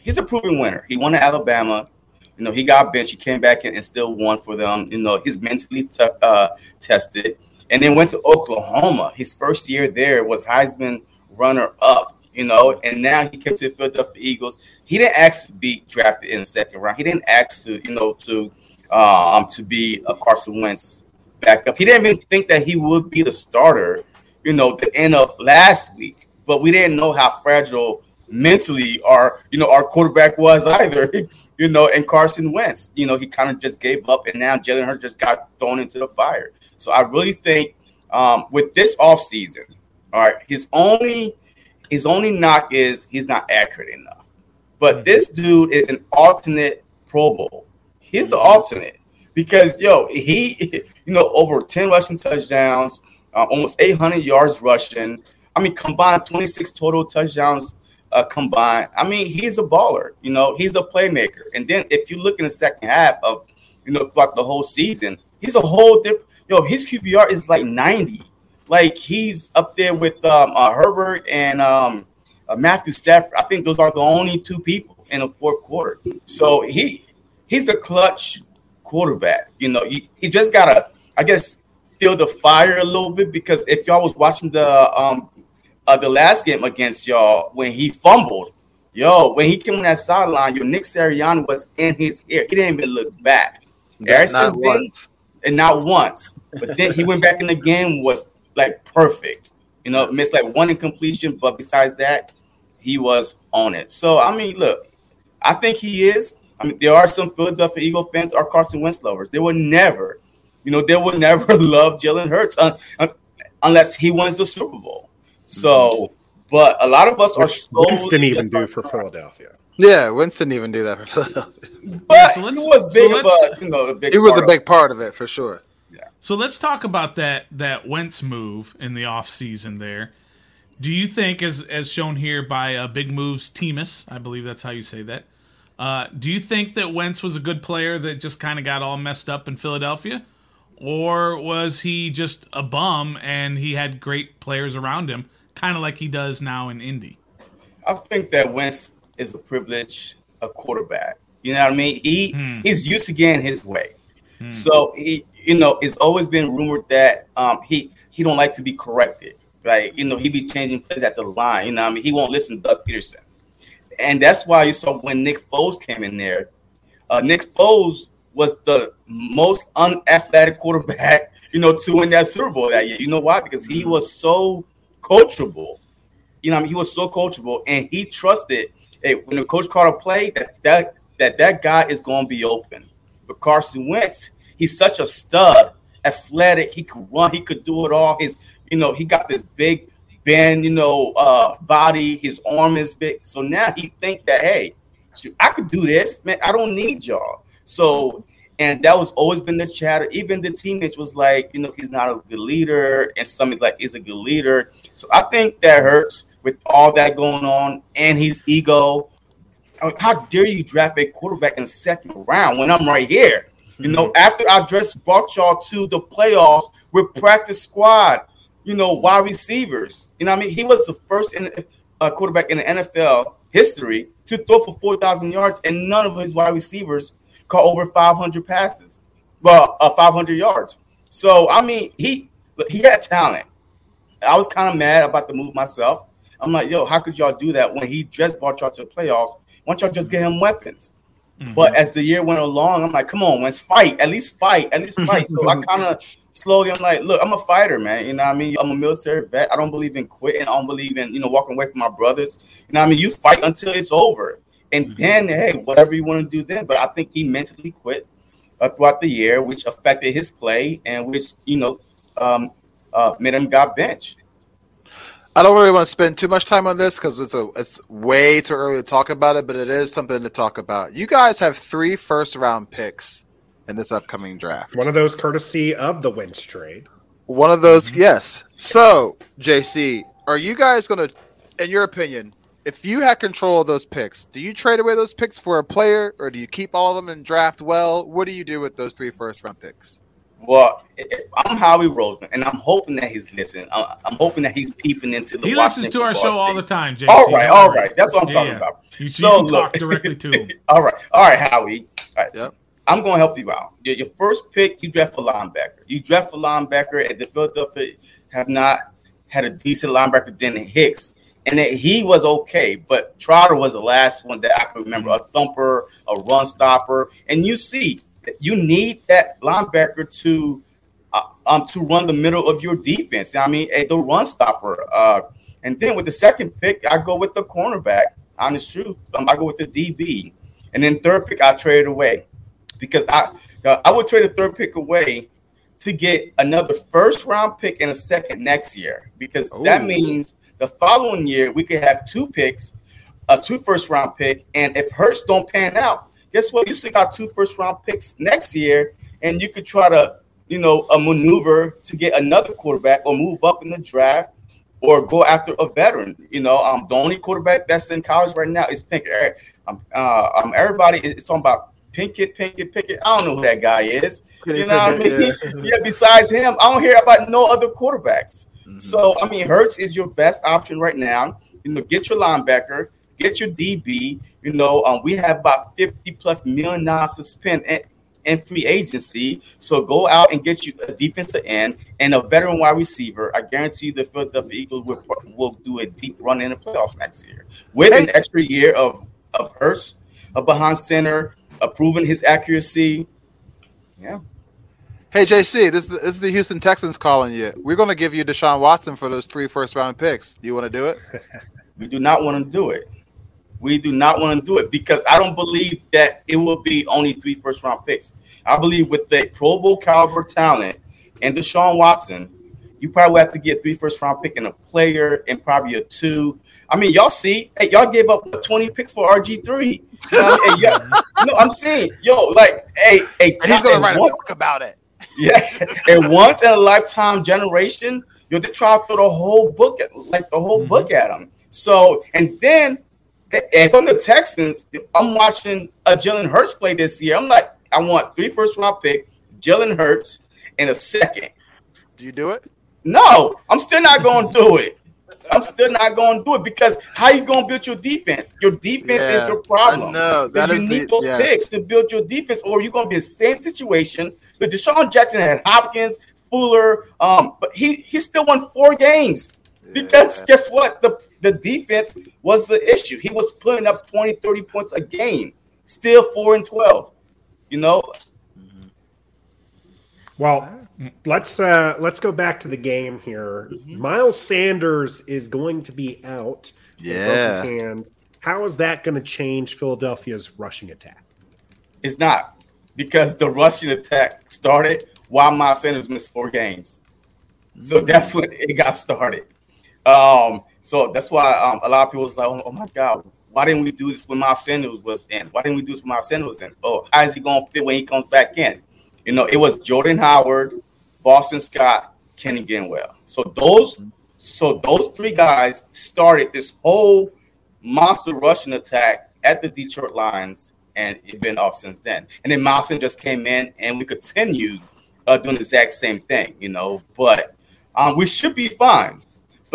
[0.01, 0.85] he's a proven winner.
[0.87, 1.89] He won at Alabama.
[2.37, 3.11] You know, he got benched.
[3.11, 4.89] He came back and, and still won for them.
[4.91, 7.37] You know, he's mentally t- uh, tested.
[7.69, 9.13] And then went to Oklahoma.
[9.15, 12.14] His first year there was Heisman runner up.
[12.35, 14.59] You know, and now he came to Philadelphia Eagles.
[14.83, 16.97] He didn't ask to be drafted in the second round.
[16.97, 18.51] He didn't ask to, you know, to
[18.91, 21.05] um to be a Carson Wentz
[21.39, 21.77] backup.
[21.77, 24.03] He didn't even think that he would be the starter.
[24.43, 29.41] You know, the end of last week, but we didn't know how fragile mentally our
[29.51, 31.11] you know our quarterback was either.
[31.57, 34.57] you know, and Carson Wentz, you know, he kind of just gave up, and now
[34.57, 36.51] Jalen Hurts just got thrown into the fire.
[36.75, 37.75] So I really think
[38.11, 39.73] um, with this offseason,
[40.11, 41.35] all right, his only
[41.89, 44.27] his only knock is he's not accurate enough.
[44.79, 45.03] But mm-hmm.
[45.05, 47.65] this dude is an alternate Pro Bowl.
[47.99, 48.99] He's the alternate
[49.33, 53.01] because yo, he you know over ten rushing touchdowns,
[53.33, 55.23] uh, almost 800 yards rushing.
[55.55, 57.75] I mean, combined 26 total touchdowns
[58.11, 58.89] uh, combined.
[58.97, 60.11] I mean, he's a baller.
[60.21, 61.43] You know, he's a playmaker.
[61.53, 63.45] And then if you look in the second half of,
[63.85, 66.25] you know, throughout the whole season, he's a whole different.
[66.47, 68.21] Yo, his QBR is like 90.
[68.67, 72.07] Like he's up there with um, uh, Herbert and um,
[72.49, 73.33] uh, Matthew Stafford.
[73.37, 75.99] I think those are the only two people in the fourth quarter.
[76.25, 77.05] So he
[77.47, 78.41] he's a clutch
[78.83, 79.51] quarterback.
[79.59, 81.59] You know, he, he just gotta, I guess,
[81.99, 85.29] feel the fire a little bit because if y'all was watching the um
[85.87, 88.51] uh, the last game against y'all when he fumbled.
[88.93, 92.45] Yo, when he came on that sideline, your Nick Sirianni was in his ear.
[92.49, 93.63] He didn't even look back.
[94.07, 95.09] Ever not then, once.
[95.43, 96.39] and not once.
[96.53, 98.23] But then he went back in the game was
[98.55, 99.51] like perfect.
[99.83, 102.31] You know, missed like one incompletion, but besides that,
[102.79, 103.91] he was on it.
[103.91, 104.87] So I mean, look,
[105.41, 106.37] I think he is.
[106.59, 109.29] I mean, there are some Philadelphia Eagle fans or Carson Wentz lovers.
[109.29, 110.19] They would never,
[110.63, 113.11] you know, they would never love Jalen Hurts un- un-
[113.61, 115.09] unless he wins the Super Bowl.
[115.47, 116.13] So,
[116.49, 117.83] but a lot of us Which are.
[117.87, 119.57] Winston even do for Philadelphia.
[119.77, 121.69] Yeah, Winston even do that for Philadelphia.
[122.07, 124.13] But yeah, so was big so of a, you know, a big.
[124.13, 125.61] He was a big part of it for sure.
[126.19, 130.11] So let's talk about that that Wentz move in the off season there.
[130.79, 134.61] Do you think, as as shown here by uh, Big Moves Teamus, I believe that's
[134.61, 135.25] how you say that.
[135.77, 138.81] Uh, do you think that Wentz was a good player that just kind of got
[138.81, 140.25] all messed up in Philadelphia,
[140.77, 145.81] or was he just a bum and he had great players around him, kind of
[145.81, 147.17] like he does now in Indy?
[147.85, 151.17] I think that Wentz is a privilege, a quarterback.
[151.41, 152.01] You know what I mean?
[152.03, 152.61] He hmm.
[152.61, 153.93] he's used to getting his way.
[154.39, 154.49] Hmm.
[154.49, 158.61] So he, you know, it's always been rumored that um, he he don't like to
[158.61, 159.35] be corrected.
[159.63, 159.95] Right?
[159.97, 161.67] You know, he be changing plays at the line.
[161.67, 163.21] You know, I mean, he won't listen to Doug Pederson,
[163.97, 166.49] and that's why you saw when Nick Foles came in there.
[167.09, 172.69] Uh, Nick Foles was the most unathletic quarterback, you know, to win that Super Bowl
[172.69, 172.97] that year.
[172.99, 173.41] You know why?
[173.41, 174.65] Because he was so
[175.01, 175.79] coachable.
[176.43, 178.71] You know, I mean, he was so coachable, and he trusted.
[179.01, 182.27] Hey, when the coach called a play, that that that that guy is going to
[182.27, 182.85] be open.
[183.27, 186.73] But Carson Wentz, he's such a stud, athletic.
[186.73, 187.31] He could run.
[187.31, 188.17] He could do it all.
[188.19, 188.35] His,
[188.69, 189.89] you know, he got this big
[190.23, 192.17] bend, you know, uh, body.
[192.17, 193.19] His arm is big.
[193.23, 194.75] So now he think that, hey,
[195.39, 196.37] I could do this, man.
[196.43, 197.43] I don't need y'all.
[197.65, 198.25] So,
[198.59, 200.09] and that was always been the chatter.
[200.11, 203.61] Even the teammates was like, you know, he's not a good leader, and some somebody's
[203.61, 204.71] like, he's a good leader.
[204.93, 209.09] So I think that hurts with all that going on and his ego.
[209.81, 213.07] I mean, how dare you draft a quarterback in the second round when I'm right
[213.07, 213.49] here?
[213.77, 214.17] You know, mm-hmm.
[214.17, 218.21] after I just brought y'all to the playoffs with practice squad,
[218.63, 220.13] you know, wide receivers.
[220.19, 221.51] You know, I mean, he was the first in,
[222.01, 226.33] uh, quarterback in the NFL history to throw for 4,000 yards, and none of his
[226.33, 227.13] wide receivers
[227.47, 229.01] caught over 500 passes,
[229.41, 230.77] well, uh, 500 yards.
[231.09, 232.29] So I mean, he
[232.69, 233.45] he had talent.
[234.21, 236.07] I was kind of mad about the move myself.
[236.39, 238.89] I'm like, yo, how could y'all do that when he just brought y'all to the
[238.89, 239.39] playoffs?
[239.63, 240.91] Why don't y'all just get him weapons?
[241.39, 241.53] Mm-hmm.
[241.53, 243.99] But as the year went along, I'm like, come on, let's fight.
[243.99, 244.71] At least fight.
[244.71, 245.27] At least fight.
[245.27, 245.99] so I kind of
[246.31, 248.05] slowly, I'm like, look, I'm a fighter, man.
[248.05, 248.55] You know what I mean?
[248.59, 249.51] I'm a military vet.
[249.51, 250.43] I don't believe in quitting.
[250.43, 252.39] I don't believe in, you know, walking away from my brothers.
[252.67, 252.99] You know what I mean?
[252.99, 254.39] You fight until it's over.
[254.71, 255.01] And mm-hmm.
[255.01, 256.65] then, hey, whatever you want to do then.
[256.65, 258.07] But I think he mentally quit
[258.61, 261.79] uh, throughout the year, which affected his play and which, you know,
[262.17, 262.51] um,
[262.93, 264.17] uh, made him got benched.
[265.37, 267.81] I don't really want to spend too much time on this because it's a it's
[267.89, 270.93] way too early to talk about it, but it is something to talk about.
[270.93, 273.25] You guys have three first round picks
[273.67, 274.77] in this upcoming draft.
[274.77, 276.87] One of those courtesy of the Wentz trade.
[277.25, 277.99] One of those, mm-hmm.
[277.99, 278.45] yes.
[278.57, 281.13] So, JC, are you guys going to,
[281.61, 282.33] in your opinion,
[282.63, 285.63] if you had control of those picks, do you trade away those picks for a
[285.65, 288.07] player, or do you keep all of them and draft well?
[288.07, 290.01] What do you do with those three first round picks?
[290.47, 290.83] Well,
[291.35, 293.67] I'm Howie Roseman, and I'm hoping that he's listening.
[293.71, 295.47] I'm hoping that he's peeping into the.
[295.47, 296.37] He listens to our show team.
[296.37, 297.09] all the time, JC.
[297.09, 297.95] All right, all right.
[297.95, 298.57] That's what I'm yeah, talking yeah.
[298.57, 298.85] about.
[298.99, 300.49] You, so you look directly to him.
[300.69, 301.87] all right, all right, Howie.
[302.15, 302.29] Right.
[302.33, 302.55] Yep.
[302.87, 303.73] I'm going to help you out.
[303.83, 305.79] Your, your first pick, you draft a linebacker.
[305.87, 307.93] You draft a linebacker, and the Philadelphia
[308.31, 308.79] have not
[309.27, 311.15] had a decent linebacker than Hicks,
[311.45, 312.75] and that he was okay.
[312.75, 315.31] But Trotter was the last one that I can remember a mm-hmm.
[315.31, 318.01] thumper, a run stopper, and you see,
[318.39, 320.63] you need that linebacker to
[321.13, 323.35] uh, um to run the middle of your defense.
[323.35, 324.85] I mean, a, the run stopper.
[324.93, 325.21] Uh,
[325.63, 328.05] and then with the second pick, I go with the cornerback.
[328.37, 330.33] Honest truth, um, I go with the DB,
[330.73, 332.25] and then third pick, I trade away
[332.79, 333.31] because I
[333.63, 335.29] uh, I would trade a third pick away
[335.79, 339.63] to get another first round pick and a second next year because Ooh.
[339.63, 342.73] that means the following year we could have two picks,
[343.29, 346.67] a two first round pick, and if Hurts don't pan out, guess what?
[346.67, 350.17] You still got two first round picks next year, and you could try to
[350.49, 354.33] you know a maneuver to get another quarterback or move up in the draft
[354.81, 356.27] or go after a veteran.
[356.29, 359.37] You know, um, the only quarterback that's in college right now is Pinkett.
[359.65, 362.99] Um, uh, um, everybody is talking about Pinkett, Pinkett, Pinkett.
[363.05, 364.21] I don't know who that guy is.
[364.45, 365.21] You know what I mean?
[365.21, 365.33] Yeah.
[365.63, 365.77] yeah.
[365.83, 368.47] Besides him, I don't hear about no other quarterbacks.
[368.67, 368.79] Mm-hmm.
[368.79, 371.39] So I mean, Hurts is your best option right now.
[371.63, 374.19] You know, get your linebacker, get your DB.
[374.41, 377.63] You know, um, we have about fifty plus million dollars to spend
[378.25, 379.41] in free agency.
[379.59, 383.35] So go out and get you a defensive end and a veteran wide receiver.
[383.35, 385.03] I guarantee you the Philadelphia Eagles will,
[385.35, 389.05] will do a deep run in the playoffs next year with an extra year of
[389.33, 389.95] of Hurts,
[390.35, 393.07] a behind center, approving his accuracy.
[393.97, 394.19] Yeah.
[395.11, 397.53] Hey JC, this is, this is the Houston Texans calling you.
[397.63, 400.35] We're going to give you Deshaun Watson for those three first round picks.
[400.35, 400.97] Do you want to do it?
[401.77, 402.89] we do not want to do it.
[403.65, 406.85] We do not want to do it because I don't believe that it will be
[406.85, 408.13] only three first round picks.
[408.45, 410.77] I believe with the Pro Bowl caliber talent
[411.23, 412.31] and Deshaun Watson,
[412.79, 415.81] you probably have to get three first round pick and a player and probably a
[415.81, 416.39] two.
[416.69, 419.81] I mean, y'all see, hey, y'all gave up 20 picks for RG3.
[420.13, 420.91] Um,
[421.25, 424.77] no, I'm saying, yo, like, hey, hey, he's gonna write once, a book about it.
[425.17, 425.41] Yeah,
[425.87, 429.81] and once in a lifetime generation, you know, they try to throw the whole book,
[429.81, 430.67] at, like the whole mm-hmm.
[430.67, 431.31] book at him.
[431.49, 432.79] So, and then,
[433.31, 437.15] and from the Texans, I'm watching a Jalen Hurts play this year.
[437.15, 439.07] I'm like, I want three first round pick,
[439.39, 440.19] Jalen Hurts,
[440.57, 441.29] and a second.
[441.97, 442.49] Do you do it?
[442.83, 444.79] No, I'm still not going to do it.
[445.31, 448.35] I'm still not going to do it because how you going to build your defense?
[448.41, 449.91] Your defense yeah, is your problem.
[449.91, 451.21] No, that you need the, those yes.
[451.21, 454.13] picks to build your defense, or you're going to be in the same situation.
[454.39, 455.99] But Deshaun Jackson had Hopkins,
[456.29, 459.31] Fuller, um, but he he still won four games
[459.73, 460.81] because guess what?
[460.81, 462.99] The the defense was the issue.
[462.99, 465.33] He was putting up 20, 30 points a game,
[465.65, 466.91] still four and 12.
[467.49, 467.81] You know.
[470.19, 470.67] Well,
[471.05, 473.49] let's uh, let's go back to the game here.
[473.51, 473.79] Mm-hmm.
[473.79, 476.51] Miles Sanders is going to be out.
[476.77, 477.41] Yeah.
[477.41, 481.03] And how is that going to change Philadelphia's rushing attack?
[481.81, 482.39] It's not
[482.75, 486.81] because the rushing attack started while Miles Sanders missed four games.
[487.61, 489.25] So that's when it got started.
[489.85, 493.45] Um, so that's why um, a lot of people was like, "Oh my God, why
[493.45, 495.27] didn't we do this when Miles Sanders was in?
[495.27, 496.55] Why didn't we do this when Miles Sanders was in?
[496.63, 498.63] Oh, how is he going to fit when he comes back in?
[499.05, 500.59] You know, it was Jordan Howard,
[501.03, 502.95] Boston Scott, Kenny Gainwell.
[503.05, 503.77] So those,
[504.17, 507.11] so those three guys started this whole
[507.61, 512.07] monster rushing attack at the Detroit Lions, and it's been off since then.
[512.23, 514.61] And then Miles just came in, and we continued
[515.05, 516.35] uh, doing the exact same thing.
[516.39, 517.35] You know, but
[517.75, 519.03] um, we should be fine.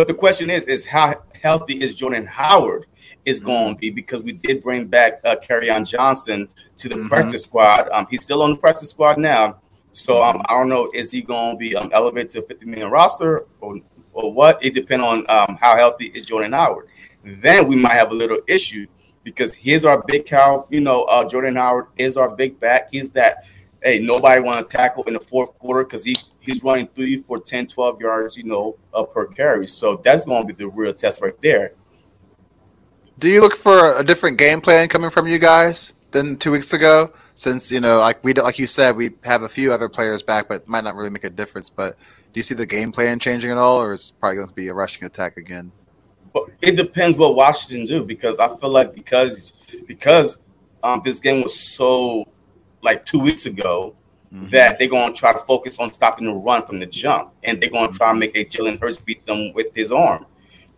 [0.01, 2.87] But the question is, is how healthy is Jordan Howard
[3.27, 3.47] is mm-hmm.
[3.47, 6.49] going to be because we did bring back uh, Kerryon Johnson
[6.79, 7.09] to the mm-hmm.
[7.09, 7.87] practice squad.
[7.93, 9.61] Um, he's still on the practice squad now.
[9.93, 12.65] So um, I don't know, is he going to be um, elevated to a 50
[12.65, 13.77] million roster or,
[14.15, 14.65] or what?
[14.65, 16.89] It depends on um, how healthy is Jordan Howard.
[17.23, 18.87] Then we might have a little issue
[19.23, 20.67] because here's our big cow.
[20.71, 22.89] You know, uh, Jordan Howard is our big back.
[22.91, 23.45] He's that,
[23.83, 26.17] hey, nobody want to tackle in the fourth quarter because he,
[26.51, 29.67] he's running three for 10, 12 yards, you know, uh, per carry.
[29.67, 31.73] So that's going to be the real test right there.
[33.19, 36.73] Do you look for a different game plan coming from you guys than two weeks
[36.73, 37.13] ago?
[37.35, 40.49] Since you know, like we like you said, we have a few other players back,
[40.49, 41.71] but might not really make a difference.
[41.71, 41.97] But
[42.33, 44.69] do you see the game plan changing at all, or is probably going to be
[44.69, 45.73] a rushing attack again?
[46.33, 49.53] Well, it depends what Washington do because I feel like because
[49.87, 50.39] because
[50.83, 52.27] um, this game was so
[52.83, 53.95] like two weeks ago
[54.33, 54.49] mm-hmm.
[54.51, 57.61] that they're going to try to focus on stopping the run from the jump, and
[57.61, 60.27] they're going to try to make a Jalen Hurts beat them with his arm.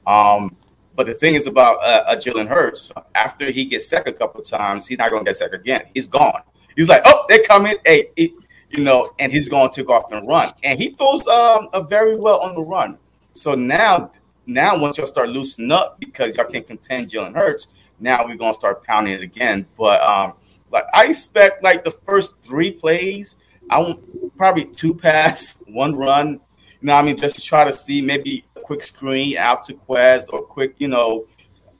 [0.07, 0.57] Um,
[0.95, 4.43] but the thing is about uh, uh, Jalen Hurts, after he gets sacked a couple
[4.43, 5.85] times, he's not going to get sacked again.
[5.95, 6.43] He's gone.
[6.77, 7.77] He's like, oh, they're coming.
[7.85, 10.53] Hey, you know, and he's going to take off and run.
[10.63, 12.99] And he throws um, a very well on the run.
[13.35, 14.13] So now,
[14.47, 17.69] now once y'all start loosening up because y'all can't contend Jalen Hurts,
[18.01, 19.67] now we're going to start pounding it again.
[19.79, 20.35] But um,
[20.73, 23.37] Like I expect like the first three plays,
[23.71, 26.41] I want probably two pass, one run.
[26.81, 29.75] You know, I mean, just to try to see maybe a quick screen out to
[29.75, 31.27] Quez or quick, you know,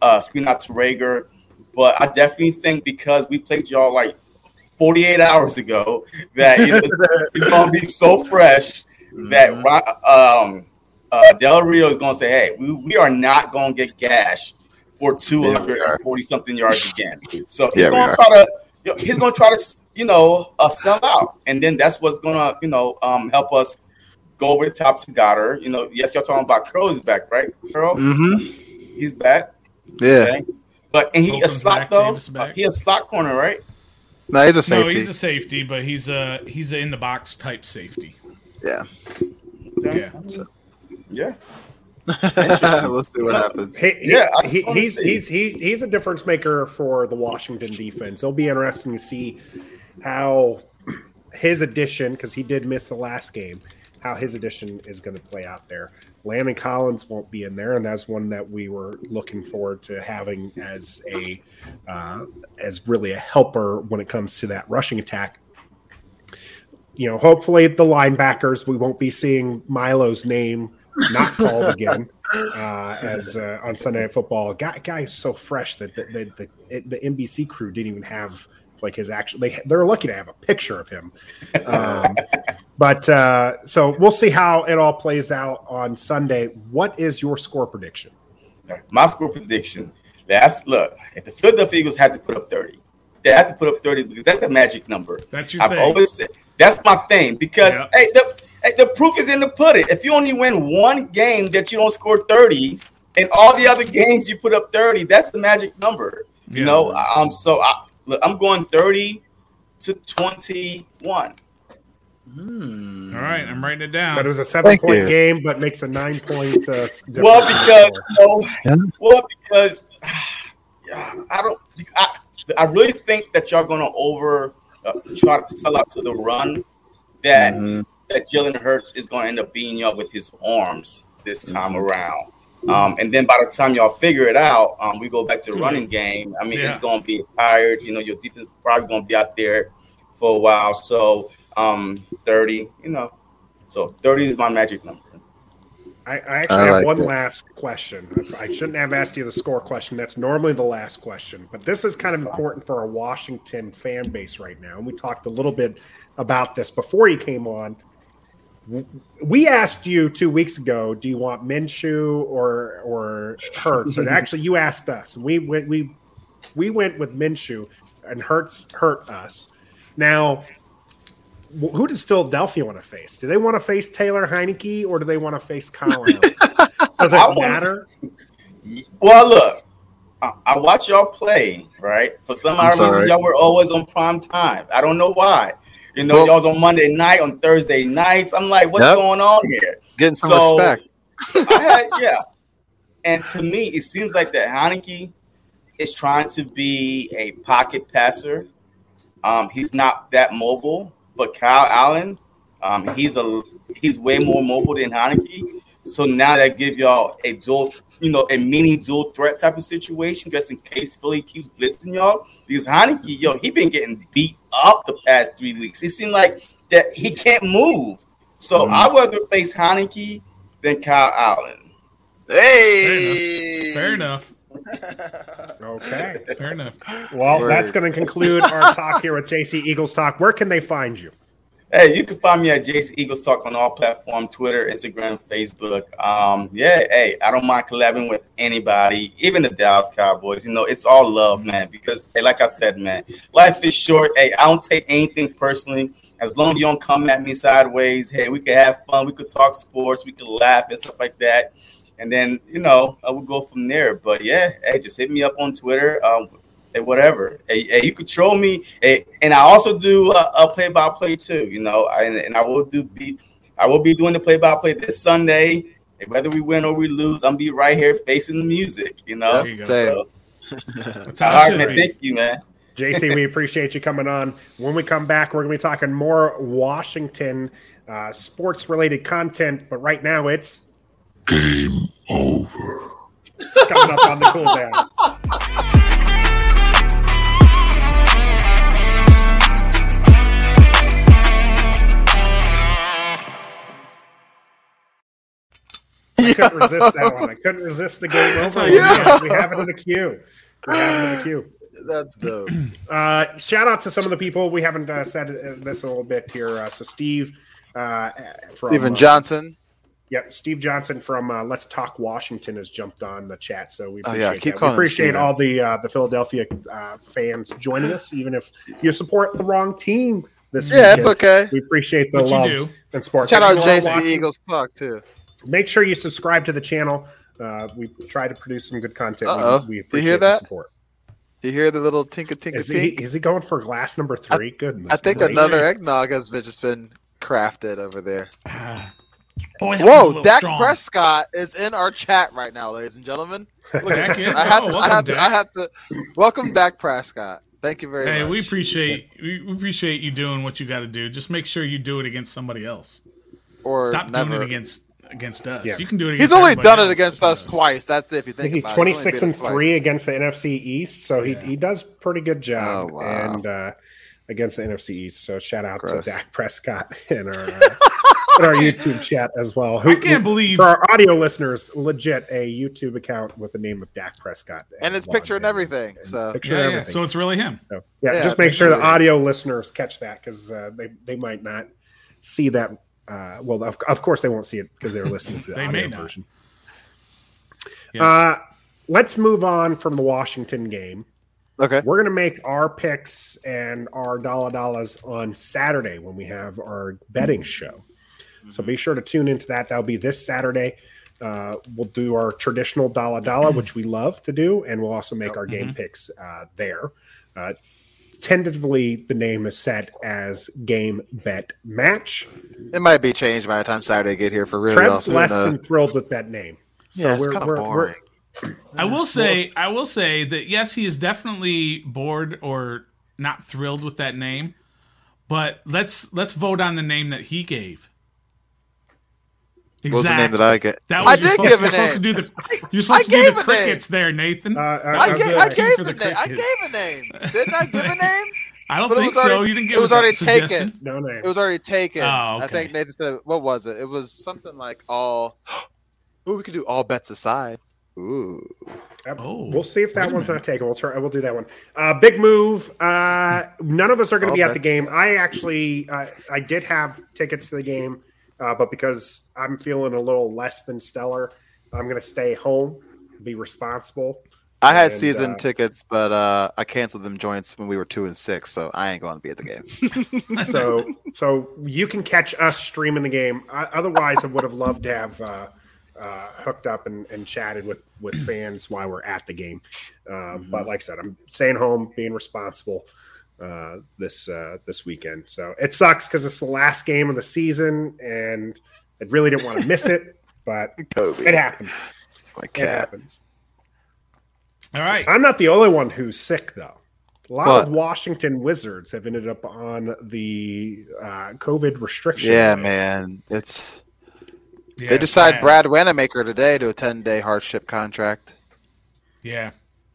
[0.01, 1.27] uh, screen out to Reagor.
[1.75, 4.17] But I definitely think because we played y'all like
[4.77, 6.05] 48 hours ago
[6.35, 6.59] that
[7.35, 10.49] it's, going to be so fresh that mm-hmm.
[10.51, 10.67] um,
[11.11, 13.97] uh, Del Rio is going to say, "Hey, we, we are not going to get
[13.97, 14.57] gashed
[14.99, 19.33] for 240 yeah, something yards again." So he's yeah, going to try to he's going
[19.33, 22.69] to try to you know uh, sell out, and then that's what's going to you
[22.69, 23.77] know um, help us
[24.39, 25.63] go over the top to Goedert.
[25.63, 27.51] You know, yes, y'all talking about Curl is back, right?
[27.73, 28.39] Curl, mm-hmm.
[28.99, 29.55] he's back.
[30.01, 30.45] Yeah, okay.
[30.91, 32.17] but and he a slot though.
[32.35, 33.61] Uh, he a slot corner, right?
[34.29, 34.95] No, he's a safety.
[34.95, 38.17] No, he's a safety, but he's a he's a in the box type safety.
[38.65, 38.85] Yeah.
[39.83, 40.11] Yeah.
[40.29, 40.47] So.
[41.11, 41.35] Yeah.
[42.89, 43.79] we'll see what happens.
[43.79, 48.23] He, he, yeah, he, he's he's he, he's a difference maker for the Washington defense.
[48.23, 49.41] It'll be interesting to see
[50.03, 50.61] how
[51.33, 53.61] his addition, because he did miss the last game,
[54.01, 55.93] how his addition is going to play out there.
[56.25, 60.01] Landon Collins won't be in there, and that's one that we were looking forward to
[60.01, 61.43] having as a
[61.89, 62.27] uh,
[62.59, 65.39] as really a helper when it comes to that rushing attack
[66.95, 70.71] you know, hopefully the linebackers, we won't be seeing Milo's name
[71.11, 74.55] not called again uh, as uh, on Sunday Night Football.
[74.55, 78.47] Guy, guy so fresh that the the, the, the NBC crew didn't even have
[78.83, 79.41] like his actual.
[79.41, 81.13] They they're lucky to have a picture of him.
[81.67, 82.17] Um,
[82.79, 86.47] but uh, so we'll see how it all plays out on Sunday.
[86.71, 88.13] What is your score prediction?
[88.91, 89.93] My score prediction.
[90.29, 92.81] Last look, if the Philadelphia Eagles had to put up thirty,
[93.23, 95.21] they have to put up thirty because that's the magic number.
[95.31, 95.79] That's your I've thing.
[95.79, 96.29] always said
[96.59, 97.91] that's my thing because yep.
[97.93, 99.85] hey, the, hey, the proof is in the pudding.
[99.91, 102.79] If you only win one game that you don't score 30,
[103.17, 106.27] and all the other games you put up 30, that's the magic number.
[106.49, 106.61] Yeah.
[106.61, 109.23] You know, um, so I, look, I'm going 30
[109.81, 111.35] to 21.
[112.33, 113.15] Hmm.
[113.15, 114.17] All right, I'm writing it down.
[114.17, 115.07] But it was a seven Thank point you.
[115.09, 116.69] game, but makes a nine point.
[116.69, 116.87] Uh,
[117.17, 118.77] well, because you know, yeah.
[119.01, 119.87] well, because
[120.87, 121.59] yeah, I don't.
[121.97, 122.19] I,
[122.57, 126.65] I really think that y'all gonna over uh, try to sell out to the run,
[127.23, 127.83] that mm-hmm.
[128.11, 131.73] that Jalen Hurts is going to end up beating y'all with his arms this time
[131.73, 131.85] mm-hmm.
[131.85, 132.33] around.
[132.69, 135.53] Um, and then by the time y'all figure it out, um, we go back to
[135.53, 136.37] the running game.
[136.41, 136.71] I mean, yeah.
[136.71, 137.83] it's going to be tired.
[137.83, 139.71] You know, your defense probably going to be out there
[140.15, 140.73] for a while.
[140.73, 143.13] So, um, 30, you know,
[143.71, 145.03] so 30 is my magic number.
[146.07, 147.05] I, I actually I have one it.
[147.05, 148.09] last question.
[148.39, 149.97] I shouldn't have asked you the score question.
[149.97, 154.11] That's normally the last question, but this is kind of important for our Washington fan
[154.11, 154.79] base right now.
[154.79, 155.79] And we talked a little bit
[156.19, 157.77] about this before you came on.
[159.23, 163.97] We asked you two weeks ago, do you want Minshew or or Hurts?
[163.99, 165.91] and actually, you asked us, and we went we
[166.55, 167.69] we went with Minshew,
[168.05, 169.49] and Hurts hurt us.
[169.97, 170.45] Now
[171.61, 173.17] who does Philadelphia want to face?
[173.17, 176.19] Do they want to face Taylor Heinicke or do they want to face Colin?
[176.99, 177.87] does it matter?
[179.01, 179.65] Well, look,
[180.23, 182.13] I, I, watch y'all play, right?
[182.25, 184.67] For some odd reason, y'all were always on prime time.
[184.73, 185.53] I don't know why.
[185.95, 188.33] You know, well, y'all's on Monday night, on Thursday nights.
[188.33, 188.97] I'm like, what's yep.
[188.97, 189.79] going on here?
[189.99, 190.91] Getting some so, respect.
[191.51, 192.19] had, yeah.
[193.05, 195.13] And to me, it seems like that Heinicke
[195.79, 198.47] is trying to be a pocket passer.
[199.25, 200.93] Um, he's not that mobile.
[201.17, 202.19] But Kyle Allen,
[202.63, 203.43] um, he's a
[203.77, 205.61] he's way more mobile than Heinicke.
[205.85, 209.63] So now that give y'all a dual, you know, a mini dual threat type of
[209.63, 212.27] situation, just in case Philly keeps blitzing y'all.
[212.47, 215.83] Because Heinicke, yo, he been getting beat up the past three weeks.
[215.85, 218.05] It seemed like that he can't move.
[218.39, 218.75] So mm-hmm.
[218.75, 220.21] I'd rather face Heinicke
[220.63, 221.71] than Kyle Allen.
[222.29, 224.35] Hey, fair enough.
[224.53, 225.61] Fair enough.
[225.63, 226.17] okay.
[226.37, 226.75] Fair enough.
[227.13, 227.51] Well, Word.
[227.51, 230.19] that's going to conclude our talk here with JC Eagles Talk.
[230.19, 231.13] Where can they find you?
[231.75, 235.85] Hey, you can find me at JC Eagles Talk on all platforms Twitter, Instagram, Facebook.
[235.99, 240.45] Um, yeah, hey, I don't mind collabing with anybody, even the Dallas Cowboys.
[240.45, 244.11] You know, it's all love, man, because, hey, like I said, man, life is short.
[244.17, 245.95] Hey, I don't take anything personally.
[246.21, 249.07] As long as you don't come at me sideways, hey, we could have fun.
[249.07, 250.05] We could talk sports.
[250.05, 251.55] We could laugh and stuff like that
[251.99, 253.95] and then you know I would go from there.
[253.95, 256.29] But yeah, hey, just hit me up on Twitter, um,
[256.75, 257.41] hey, whatever.
[257.49, 261.17] Hey, hey, you control me, hey, and I also do uh, a play by play
[261.17, 261.45] too.
[261.45, 263.19] You know, and, and I will do be
[263.59, 265.65] I will be doing the play by play this Sunday.
[266.07, 268.97] whether we win or we lose, I'm be right here facing the music.
[269.07, 270.09] You know, you so,
[270.51, 270.59] all
[271.21, 271.77] right, man.
[271.77, 272.43] Thank you, man.
[272.75, 274.35] JC, we appreciate you coming on.
[274.57, 277.51] When we come back, we're going to be talking more Washington
[277.87, 279.69] uh, sports related content.
[279.69, 280.63] But right now, it's
[281.27, 282.91] Game over.
[283.69, 285.69] Coming up on the cooldown.
[296.31, 297.31] I couldn't resist that one.
[297.31, 298.69] I couldn't resist the game over.
[298.69, 299.21] Yeah.
[299.23, 300.21] We have it in the queue.
[300.67, 301.53] We have it in the queue.
[301.87, 302.49] That's dope.
[302.89, 305.29] Uh, shout out to some of the people we haven't uh, said
[305.63, 306.59] this a little bit here.
[306.59, 307.39] Uh, so Steve
[307.75, 308.11] uh,
[308.55, 309.57] from Stephen uh, Johnson.
[310.11, 314.03] Yep, Steve Johnson from uh, Let's Talk Washington has jumped on the chat, so we
[314.03, 314.39] appreciate, oh, yeah.
[314.39, 318.53] Keep we appreciate all the uh, the Philadelphia uh, fans joining us, even if
[318.83, 321.49] you support the wrong team this yeah, it's okay.
[321.51, 323.31] We appreciate the what love and support.
[323.31, 325.03] Shout out JC Eagles Talk too.
[325.47, 327.09] Make sure you subscribe to the channel.
[327.41, 329.31] Uh, we try to produce some good content.
[329.31, 329.61] Uh-oh.
[329.63, 330.39] We, we appreciate you hear that?
[330.39, 330.71] support.
[331.43, 332.99] You hear the little tinka tinka is tink?
[332.99, 334.49] He, is he going for glass number three?
[334.49, 334.93] I, Goodness.
[334.93, 335.37] I think gracious.
[335.37, 336.91] another eggnog has been, just been
[337.21, 338.31] crafted over there.
[339.59, 340.59] Boy, Whoa, Dak strong.
[340.59, 343.47] Prescott is in our chat right now, ladies and gentlemen.
[343.73, 345.71] Look, I, have to, I, have to, I have to
[346.17, 347.43] welcome Dak Prescott.
[347.63, 348.21] Thank you very hey, much.
[348.21, 351.09] Hey, we appreciate we appreciate you doing what you got to do.
[351.09, 353.01] Just make sure you do it against somebody else.
[353.65, 354.31] Or stop never.
[354.31, 355.65] doing it against against us.
[355.65, 355.77] Yeah.
[355.79, 356.19] You can do it.
[356.19, 357.85] He's only done it against us twice.
[357.85, 358.19] That's it.
[358.19, 361.05] If you think is he twenty six and three against the NFC East?
[361.05, 361.45] So he, yeah.
[361.45, 362.91] he does pretty good job.
[362.91, 363.35] Oh, wow.
[363.35, 363.73] And uh,
[364.29, 365.25] against the NFC East.
[365.25, 366.05] So shout out Gross.
[366.05, 367.61] to Dak Prescott in our uh,
[368.39, 369.79] in our YouTube chat as well.
[369.79, 373.83] Who, I can't believe for our audio listeners, legit a YouTube account with the name
[373.83, 375.97] of Dak Prescott and it's picture and everything.
[375.99, 376.87] And so picture yeah, everything.
[376.87, 376.93] Yeah.
[376.93, 377.61] So it's really him.
[377.69, 381.17] So yeah, yeah just make sure the audio listeners catch that because uh, they they
[381.17, 381.69] might not
[382.21, 382.71] see that.
[383.09, 385.67] Uh, well, of, of course they won't see it because they're listening to the they
[385.67, 386.25] audio version.
[387.99, 388.39] Uh,
[388.89, 391.05] let's move on from the Washington game
[391.61, 391.81] Okay.
[391.85, 396.59] We're going to make our picks and our dollar dollars on Saturday when we have
[396.59, 397.83] our betting show.
[398.49, 399.69] So be sure to tune into that.
[399.69, 400.77] That'll be this Saturday.
[401.21, 405.15] Uh, we'll do our traditional dollar dollar, which we love to do, and we'll also
[405.15, 405.75] make our game mm-hmm.
[405.75, 406.91] picks uh, there.
[407.37, 407.53] Uh,
[408.21, 412.29] tentatively, the name is set as Game Bet Match.
[412.73, 414.75] It might be changed by the time Saturday get here for real.
[414.75, 416.57] Trent's less than thrilled with that name.
[416.91, 417.95] So yeah, it's kind of boring.
[418.77, 422.87] I will say, I will say that yes, he is definitely bored or
[423.19, 424.55] not thrilled with that name.
[425.29, 427.89] But let's let's vote on the name that he gave.
[429.85, 429.91] Exactly.
[429.91, 430.83] What was the name that I get?
[430.89, 432.03] That was I did give a name.
[432.03, 432.31] Do the,
[432.71, 434.01] you're supposed I to do the crickets name.
[434.01, 434.57] there, Nathan.
[434.57, 436.15] Uh, I, I, gave, I gave the, name.
[436.17, 437.05] I gave a name.
[437.33, 438.25] Didn't I give a name?
[438.71, 439.43] I don't but think already, so.
[439.43, 439.79] You didn't give.
[439.79, 440.71] It was already suggestion.
[440.71, 440.79] taken.
[440.83, 441.17] No name.
[441.17, 442.03] It was already taken.
[442.03, 442.45] Oh, okay.
[442.45, 443.77] I think Nathan said, "What was it?
[443.79, 445.39] It was something like all."
[446.25, 447.59] Oh, we could do all bets aside.
[447.99, 448.41] Ooh.
[449.19, 450.67] Oh, we'll see if that one's not taken.
[450.67, 450.97] We'll try.
[450.97, 451.47] We'll do that one.
[451.75, 452.71] Uh, big move.
[452.81, 454.89] Uh, none of us are going to be at the game.
[454.89, 458.05] I actually, uh, I did have tickets to the game,
[458.43, 461.31] uh, but because I'm feeling a little less than stellar,
[461.73, 462.81] I'm going to stay home,
[463.23, 464.23] be responsible.
[464.61, 467.85] I had and, season uh, tickets, but uh, I canceled them joints when we were
[467.85, 470.43] two and six, so I ain't going to be at the game.
[470.43, 473.43] so, so you can catch us streaming the game.
[473.51, 475.47] otherwise, I would have loved to have uh,
[476.35, 479.61] hooked up and, and, chatted with with fans while we're at the game.
[480.09, 480.51] Um, mm-hmm.
[480.51, 482.87] But like I said, I'm staying home, being responsible
[483.43, 485.25] uh, this uh, this weekend.
[485.27, 488.59] So it sucks because it's the last game of the season, and
[489.01, 491.25] I really didn't want to miss it, but Kobe.
[491.25, 491.71] it happens.
[492.41, 492.65] My cat.
[492.65, 493.21] It happens.
[494.75, 495.05] All right.
[495.07, 496.79] I'm not the only one who's sick though.
[497.31, 497.63] A lot what?
[497.65, 502.33] of Washington Wizards have ended up on the uh, COVID restriction.
[502.33, 502.63] Yeah, list.
[502.63, 503.83] man, it's
[504.77, 505.41] yeah, they decide.
[505.41, 508.35] Brad Wanamaker today to a ten day hardship contract.
[509.23, 509.51] Yeah.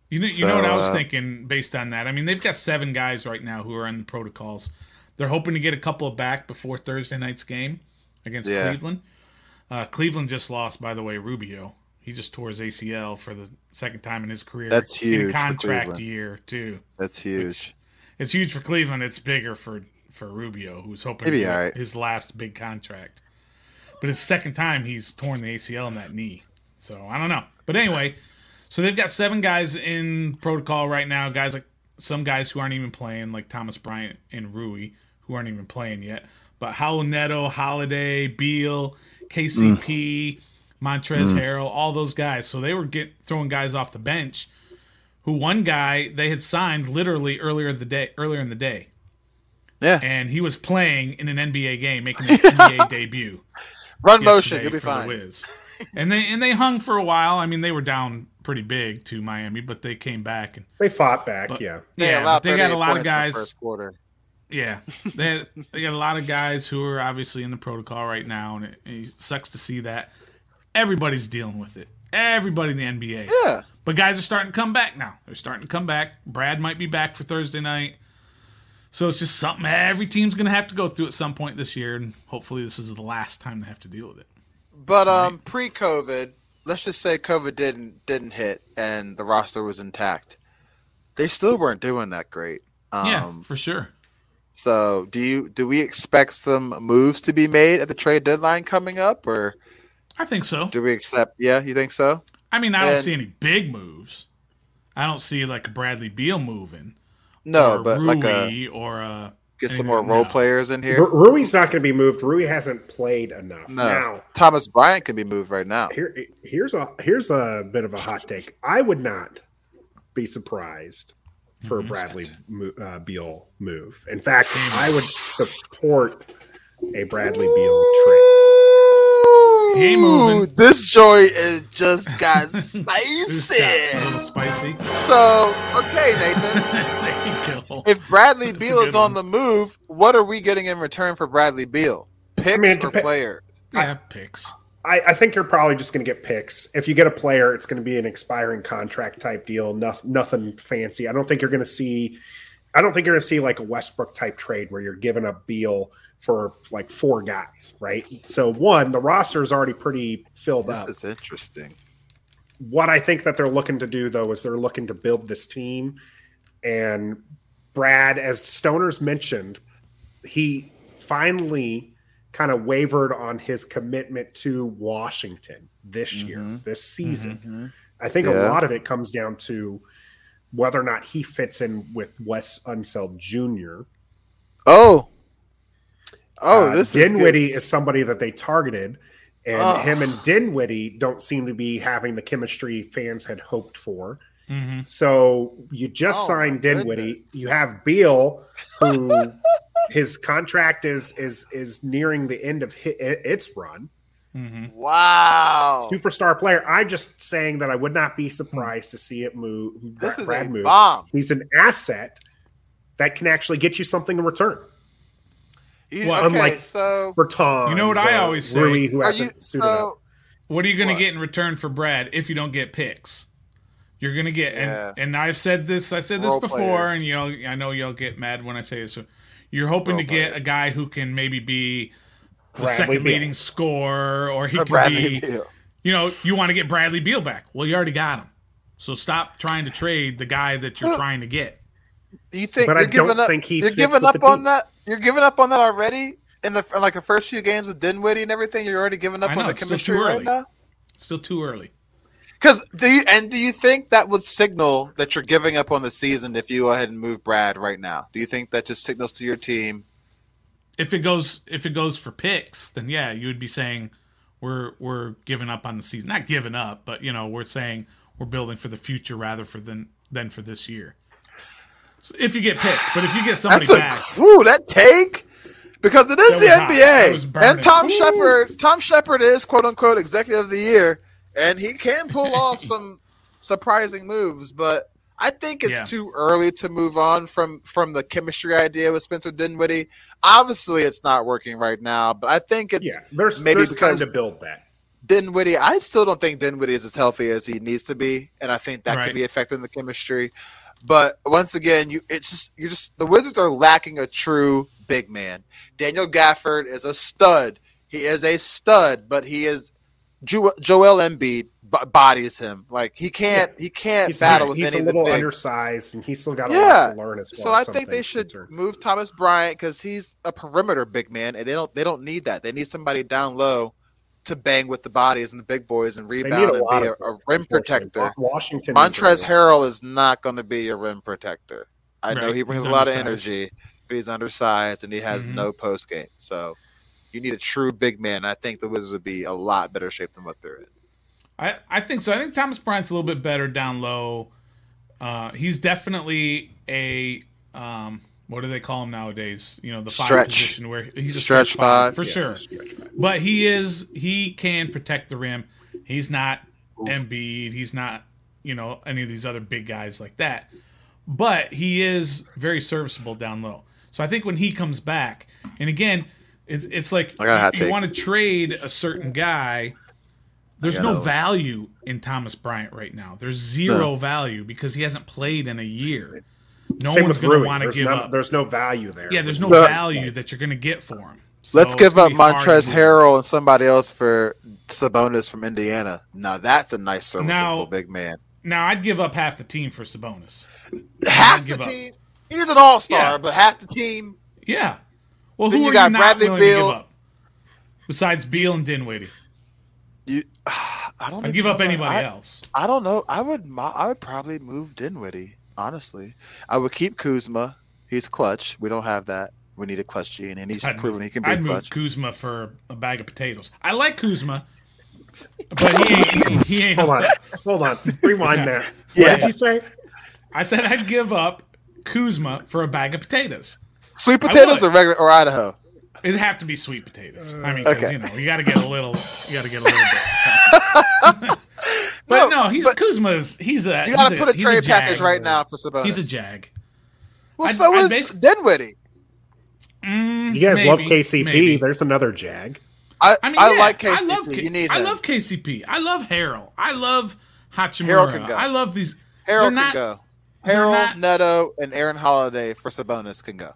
[0.10, 2.08] You know, you so, know what I was uh, thinking based on that.
[2.08, 4.70] I mean, they've got seven guys right now who are on the protocols.
[5.18, 7.80] They're hoping to get a couple of back before Thursday night's game
[8.26, 8.70] against yeah.
[8.70, 9.02] Cleveland.
[9.70, 11.74] Uh, Cleveland just lost, by the way, Rubio.
[12.00, 14.70] He just tore his ACL for the second time in his career.
[14.70, 15.26] That's huge.
[15.26, 16.80] In contract year too.
[16.98, 17.76] That's huge.
[18.18, 19.04] It's huge for Cleveland.
[19.04, 21.76] It's bigger for for Rubio, who's hoping to get right.
[21.76, 23.22] his last big contract.
[24.00, 26.44] But it's second time he's torn the ACL in that knee.
[26.78, 27.44] So I don't know.
[27.66, 28.16] But anyway,
[28.70, 31.30] so they've got seven guys in protocol right now.
[31.30, 31.66] Guys like
[31.98, 34.92] some guys who aren't even playing, like Thomas Bryant and Rui,
[35.22, 36.26] who aren't even playing yet.
[36.60, 38.96] But Raul Neto, Holiday, Beal,
[39.30, 40.42] KCP, mm.
[40.82, 41.40] Montrezl mm.
[41.40, 42.48] Harrell, all those guys.
[42.48, 44.50] So they were get throwing guys off the bench.
[45.24, 48.88] Who one guy they had signed literally earlier the day earlier in the day.
[49.82, 50.00] Yeah.
[50.02, 53.44] And he was playing in an NBA game, making his NBA debut.
[54.02, 55.08] Run motion, you'll be fine.
[55.08, 55.46] The
[55.96, 57.38] and they and they hung for a while.
[57.38, 60.88] I mean, they were down pretty big to Miami, but they came back and they
[60.88, 61.50] fought back.
[61.50, 62.40] But, yeah, yeah.
[62.40, 63.34] They, they got a lot of guys.
[63.34, 63.94] First quarter.
[64.50, 64.80] Yeah,
[65.16, 68.26] they had, they got a lot of guys who are obviously in the protocol right
[68.26, 70.14] now, and it, it sucks to see that.
[70.74, 71.90] Everybody's dealing with it.
[72.14, 73.32] Everybody in the NBA.
[73.44, 73.64] Yeah.
[73.84, 75.16] But guys are starting to come back now.
[75.26, 76.14] They're starting to come back.
[76.26, 77.96] Brad might be back for Thursday night.
[78.92, 81.58] So it's just something every team's going to have to go through at some point
[81.58, 84.28] this year, and hopefully this is the last time they have to deal with it.
[84.74, 86.32] But um, pre-COVID,
[86.68, 90.38] let's just say COVID didn't didn't hit and the roster was intact.
[91.16, 92.62] They still weren't doing that great.
[92.92, 93.90] Um, yeah, for sure.
[94.54, 98.64] So, do you do we expect some moves to be made at the trade deadline
[98.64, 99.56] coming up, or?
[100.20, 100.68] I think so.
[100.68, 101.36] Do we accept?
[101.40, 102.24] Yeah, you think so?
[102.52, 104.26] I mean, I don't see any big moves.
[104.96, 106.96] I don't see like a Bradley Beal moving.
[107.46, 111.06] No, but Rui like a or a get some more role players in here.
[111.06, 112.22] Rui's not going to be moved.
[112.24, 113.70] Rui hasn't played enough.
[113.70, 113.88] No.
[113.88, 115.90] Now, Thomas Bryant can be moved right now.
[115.90, 118.58] Here, here's a here's a bit of a hot take.
[118.64, 119.42] I would not
[120.14, 121.14] be surprised
[121.68, 121.88] for mm-hmm.
[121.88, 122.26] a Bradley
[122.82, 124.06] uh, Beal move.
[124.10, 126.36] In fact, I would support
[126.96, 127.84] a Bradley Beal
[129.76, 129.98] trade.
[129.98, 130.56] moving.
[130.56, 133.64] This joint is just got spicy.
[133.64, 134.76] a little spicy.
[134.82, 137.34] So, okay, Nathan.
[137.88, 141.66] if Bradley Beal is on the move, what are we getting in return for Bradley
[141.66, 142.08] Beal?
[142.36, 143.44] Picks I mean, or dep- players?
[143.74, 144.46] Yeah, picks.
[144.86, 146.70] I, I, think you're probably just going to get picks.
[146.74, 149.74] If you get a player, it's going to be an expiring contract type deal.
[149.74, 151.08] Nothing, nothing fancy.
[151.08, 152.18] I don't think you're going to see.
[152.74, 155.26] I don't think you're going to see like a Westbrook type trade where you're giving
[155.26, 158.06] up Beal for like four guys, right?
[158.26, 160.88] So one, the roster is already pretty filled this up.
[160.88, 161.74] This is interesting.
[162.60, 165.46] What I think that they're looking to do though is they're looking to build this
[165.46, 165.98] team,
[166.64, 167.22] and
[167.78, 169.60] Brad, as Stoner's mentioned,
[170.26, 171.94] he finally
[172.32, 176.28] kind of wavered on his commitment to Washington this mm-hmm.
[176.28, 177.38] year, this season.
[177.38, 177.66] Mm-hmm.
[178.02, 178.48] I think yeah.
[178.48, 179.80] a lot of it comes down to
[180.52, 183.82] whether or not he fits in with Wes Unseld Jr.
[184.66, 185.10] Oh,
[186.42, 188.98] oh, uh, this Dinwiddie is, is, somebody that they targeted,
[189.46, 189.78] and oh.
[189.78, 194.18] him and Dinwiddie don't seem to be having the chemistry fans had hoped for.
[194.50, 194.82] Mm-hmm.
[194.84, 197.14] So you just oh, signed Dinwiddie.
[197.14, 197.36] Goodness.
[197.36, 198.46] You have Beal,
[198.80, 199.34] who
[199.90, 203.90] his contract is is is nearing the end of its run.
[204.36, 204.76] Mm-hmm.
[204.76, 206.64] Wow, superstar player.
[206.68, 209.74] I'm just saying that I would not be surprised to see it move.
[209.82, 210.64] This Brad, is Brad a move.
[210.64, 211.06] bomb.
[211.12, 212.20] He's an asset
[212.98, 214.60] that can actually get you something in return.
[215.92, 218.60] well, okay, unlike so Tom, you know what I always say.
[218.60, 220.02] Rui, who hasn't you, suited so, up.
[220.48, 223.26] What are you going to get in return for Brad if you don't get picks?
[224.00, 224.90] You're gonna get yeah.
[224.90, 226.96] and, and I've said this I said this Role before players.
[226.96, 228.94] and you know I know y'all get mad when I say this.
[228.94, 229.06] So
[229.50, 231.94] you're hoping Role to get a guy who can maybe be
[232.54, 233.14] the Bradley second Beal.
[233.14, 235.46] leading scorer or he or can be Beal.
[235.84, 237.46] you know, you want to get Bradley Beal back.
[237.54, 238.30] Well, you already got him.
[238.78, 241.60] So stop trying to trade the guy that you're trying to get.
[242.32, 244.70] You think but I don't up, think he you're giving up on that?
[244.86, 247.80] You're giving up on that already in the in like the first few games with
[247.80, 248.66] Dinwiddie and everything.
[248.66, 250.46] You're already giving up know, on the chemistry right now.
[250.98, 251.72] Still too early.
[252.40, 255.82] Because do you and do you think that would signal that you're giving up on
[255.82, 258.08] the season if you go ahead and move Brad right now?
[258.14, 259.86] Do you think that just signals to your team?
[260.78, 263.90] If it goes if it goes for picks, then yeah, you would be saying
[264.40, 266.10] we're we're giving up on the season.
[266.10, 267.88] Not giving up, but you know we're saying
[268.20, 270.96] we're building for the future rather for than than for this year.
[272.02, 274.68] So if you get picked, but if you get somebody That's a, back, ooh, that
[274.68, 275.26] take
[275.82, 278.60] because it is the NBA and Tom Sheppard.
[278.60, 281.02] Tom Sheppard is quote unquote executive of the year
[281.38, 283.00] and he can pull off some
[283.40, 285.84] surprising moves, but I think it's yeah.
[285.84, 289.90] too early to move on from from the chemistry idea with Spencer Dinwiddie.
[290.24, 293.02] Obviously, it's not working right now, but I think it's yeah.
[293.12, 294.64] There's maybe there's because time to build that.
[295.06, 298.52] Dinwiddie, I still don't think Dinwiddie is as healthy as he needs to be, and
[298.52, 299.06] I think that right.
[299.06, 300.32] could be affecting the chemistry.
[300.84, 305.10] But once again, you it's just you just the Wizards are lacking a true big
[305.10, 305.44] man.
[305.78, 307.60] Daniel Gafford is a stud.
[307.88, 309.72] He is a stud, but he is
[310.24, 312.66] jo- Joel Embiid b- bodies him.
[312.70, 313.64] Like he can't yeah.
[313.64, 316.52] he can't he's, battle he's, with he's any a little undersized and he's still got
[316.52, 316.60] a yeah.
[316.60, 317.46] lot to learn as well.
[317.46, 318.52] So I think they should concerned.
[318.52, 322.26] move Thomas Bryant because he's a perimeter big man and they don't they don't need
[322.26, 322.44] that.
[322.44, 323.74] They need somebody down low
[324.26, 327.18] to bang with the bodies and the big boys and rebound and be a, a
[327.28, 328.12] rim protector.
[328.18, 331.68] Washington Montrezl Harrell is not going to be a rim protector.
[332.04, 332.22] I right.
[332.22, 333.28] know he brings he's a lot undersized.
[333.28, 333.52] of energy,
[333.88, 335.36] but he's undersized and he has mm-hmm.
[335.36, 336.08] no post game.
[336.18, 336.56] So
[337.12, 338.26] you need a true big man.
[338.26, 340.66] I think the Wizards would be a lot better shape than what they're in.
[341.40, 342.12] I, I think so.
[342.12, 344.30] I think Thomas Bryant's a little bit better down low.
[345.00, 347.22] Uh, he's definitely a
[347.54, 349.60] um, what do they call him nowadays?
[349.64, 350.28] You know, the five stretch.
[350.28, 352.88] position where he's a stretch, stretch five, five for yeah, sure.
[352.98, 355.46] But he is he can protect the rim.
[355.84, 356.42] He's not
[356.80, 356.86] Ooh.
[356.86, 357.54] Embiid.
[357.54, 358.04] He's not
[358.44, 360.52] you know any of these other big guys like that.
[361.08, 363.64] But he is very serviceable down low.
[363.92, 365.28] So I think when he comes back,
[365.60, 366.06] and again,
[366.48, 369.74] it's it's like you, you want to trade a certain guy
[370.60, 373.16] there's no value in Thomas Bryant right now.
[373.20, 373.96] There's zero no.
[373.96, 376.24] value because he hasn't played in a year.
[376.70, 378.12] No Same one's going to want to give no, up.
[378.12, 379.12] There's no value there.
[379.12, 381.22] Yeah, there's no value that you're going to get for him.
[381.44, 384.36] So Let's give up Montrezl Harrell and somebody else for
[384.68, 386.02] Sabonis from Indiana.
[386.14, 388.18] Now that's a nice serviceable now, big man.
[388.44, 390.46] Now I'd give up half the team for Sabonis.
[391.08, 391.94] Half the team.
[391.94, 392.00] Up.
[392.30, 393.18] He's an all star, yeah.
[393.18, 394.18] but half the team.
[394.46, 394.78] Yeah.
[395.38, 395.92] Well, who you got?
[395.92, 396.86] You Bradley Beal.
[397.88, 399.08] Besides Beal and Dinwiddie.
[400.06, 401.26] You, I don't.
[401.26, 402.42] I'd give up anybody I, else.
[402.54, 403.06] I don't know.
[403.08, 403.50] I would.
[403.58, 405.36] I would probably move Dinwiddie.
[405.58, 406.16] Honestly,
[406.50, 407.56] I would keep Kuzma.
[407.90, 408.58] He's clutch.
[408.60, 409.32] We don't have that.
[409.56, 411.64] We need a clutch gene, and he's I'd proven he can be I'd clutch.
[411.64, 413.52] move Kuzma for a bag of potatoes.
[413.62, 414.46] I like Kuzma,
[415.50, 416.48] but he ain't.
[416.48, 417.04] He ain't hold on,
[417.44, 417.78] hold on.
[418.04, 418.58] Rewind yeah.
[418.58, 419.16] What yeah.
[419.16, 419.62] did you say?
[420.34, 421.44] I said I'd give up
[421.86, 423.58] Kuzma for a bag of potatoes.
[423.98, 425.56] Sweet potatoes or regular or Idaho?
[426.04, 427.34] It'd have to be sweet potatoes.
[427.34, 427.94] I mean, okay.
[427.94, 428.96] you know, you got to get a little.
[429.28, 429.80] You got to get a little
[431.22, 431.40] bit.
[432.08, 433.38] but no, no he's but Kuzma's.
[433.38, 433.84] He's a.
[433.88, 435.86] You got to put a, a trade package right now for Sabonis.
[435.86, 436.50] He's a jag.
[437.38, 438.76] Well, I'd, so I'd is Dinwiddie.
[439.84, 441.26] Mm, you guys maybe, love KCP.
[441.26, 441.58] Maybe.
[441.58, 442.60] There's another Jag.
[443.00, 443.96] I, I mean, I yeah, like KCP.
[443.96, 445.64] I love, K- you need I love KCP.
[445.68, 446.52] I love Harrell.
[446.58, 447.16] I love
[447.54, 447.88] Hachimura.
[447.88, 448.36] Harrell can go.
[448.36, 448.96] I love these.
[449.28, 450.00] Harrell not, can go.
[450.46, 453.54] Harrell, not, Neto, and Aaron Holiday for Sabonis can go.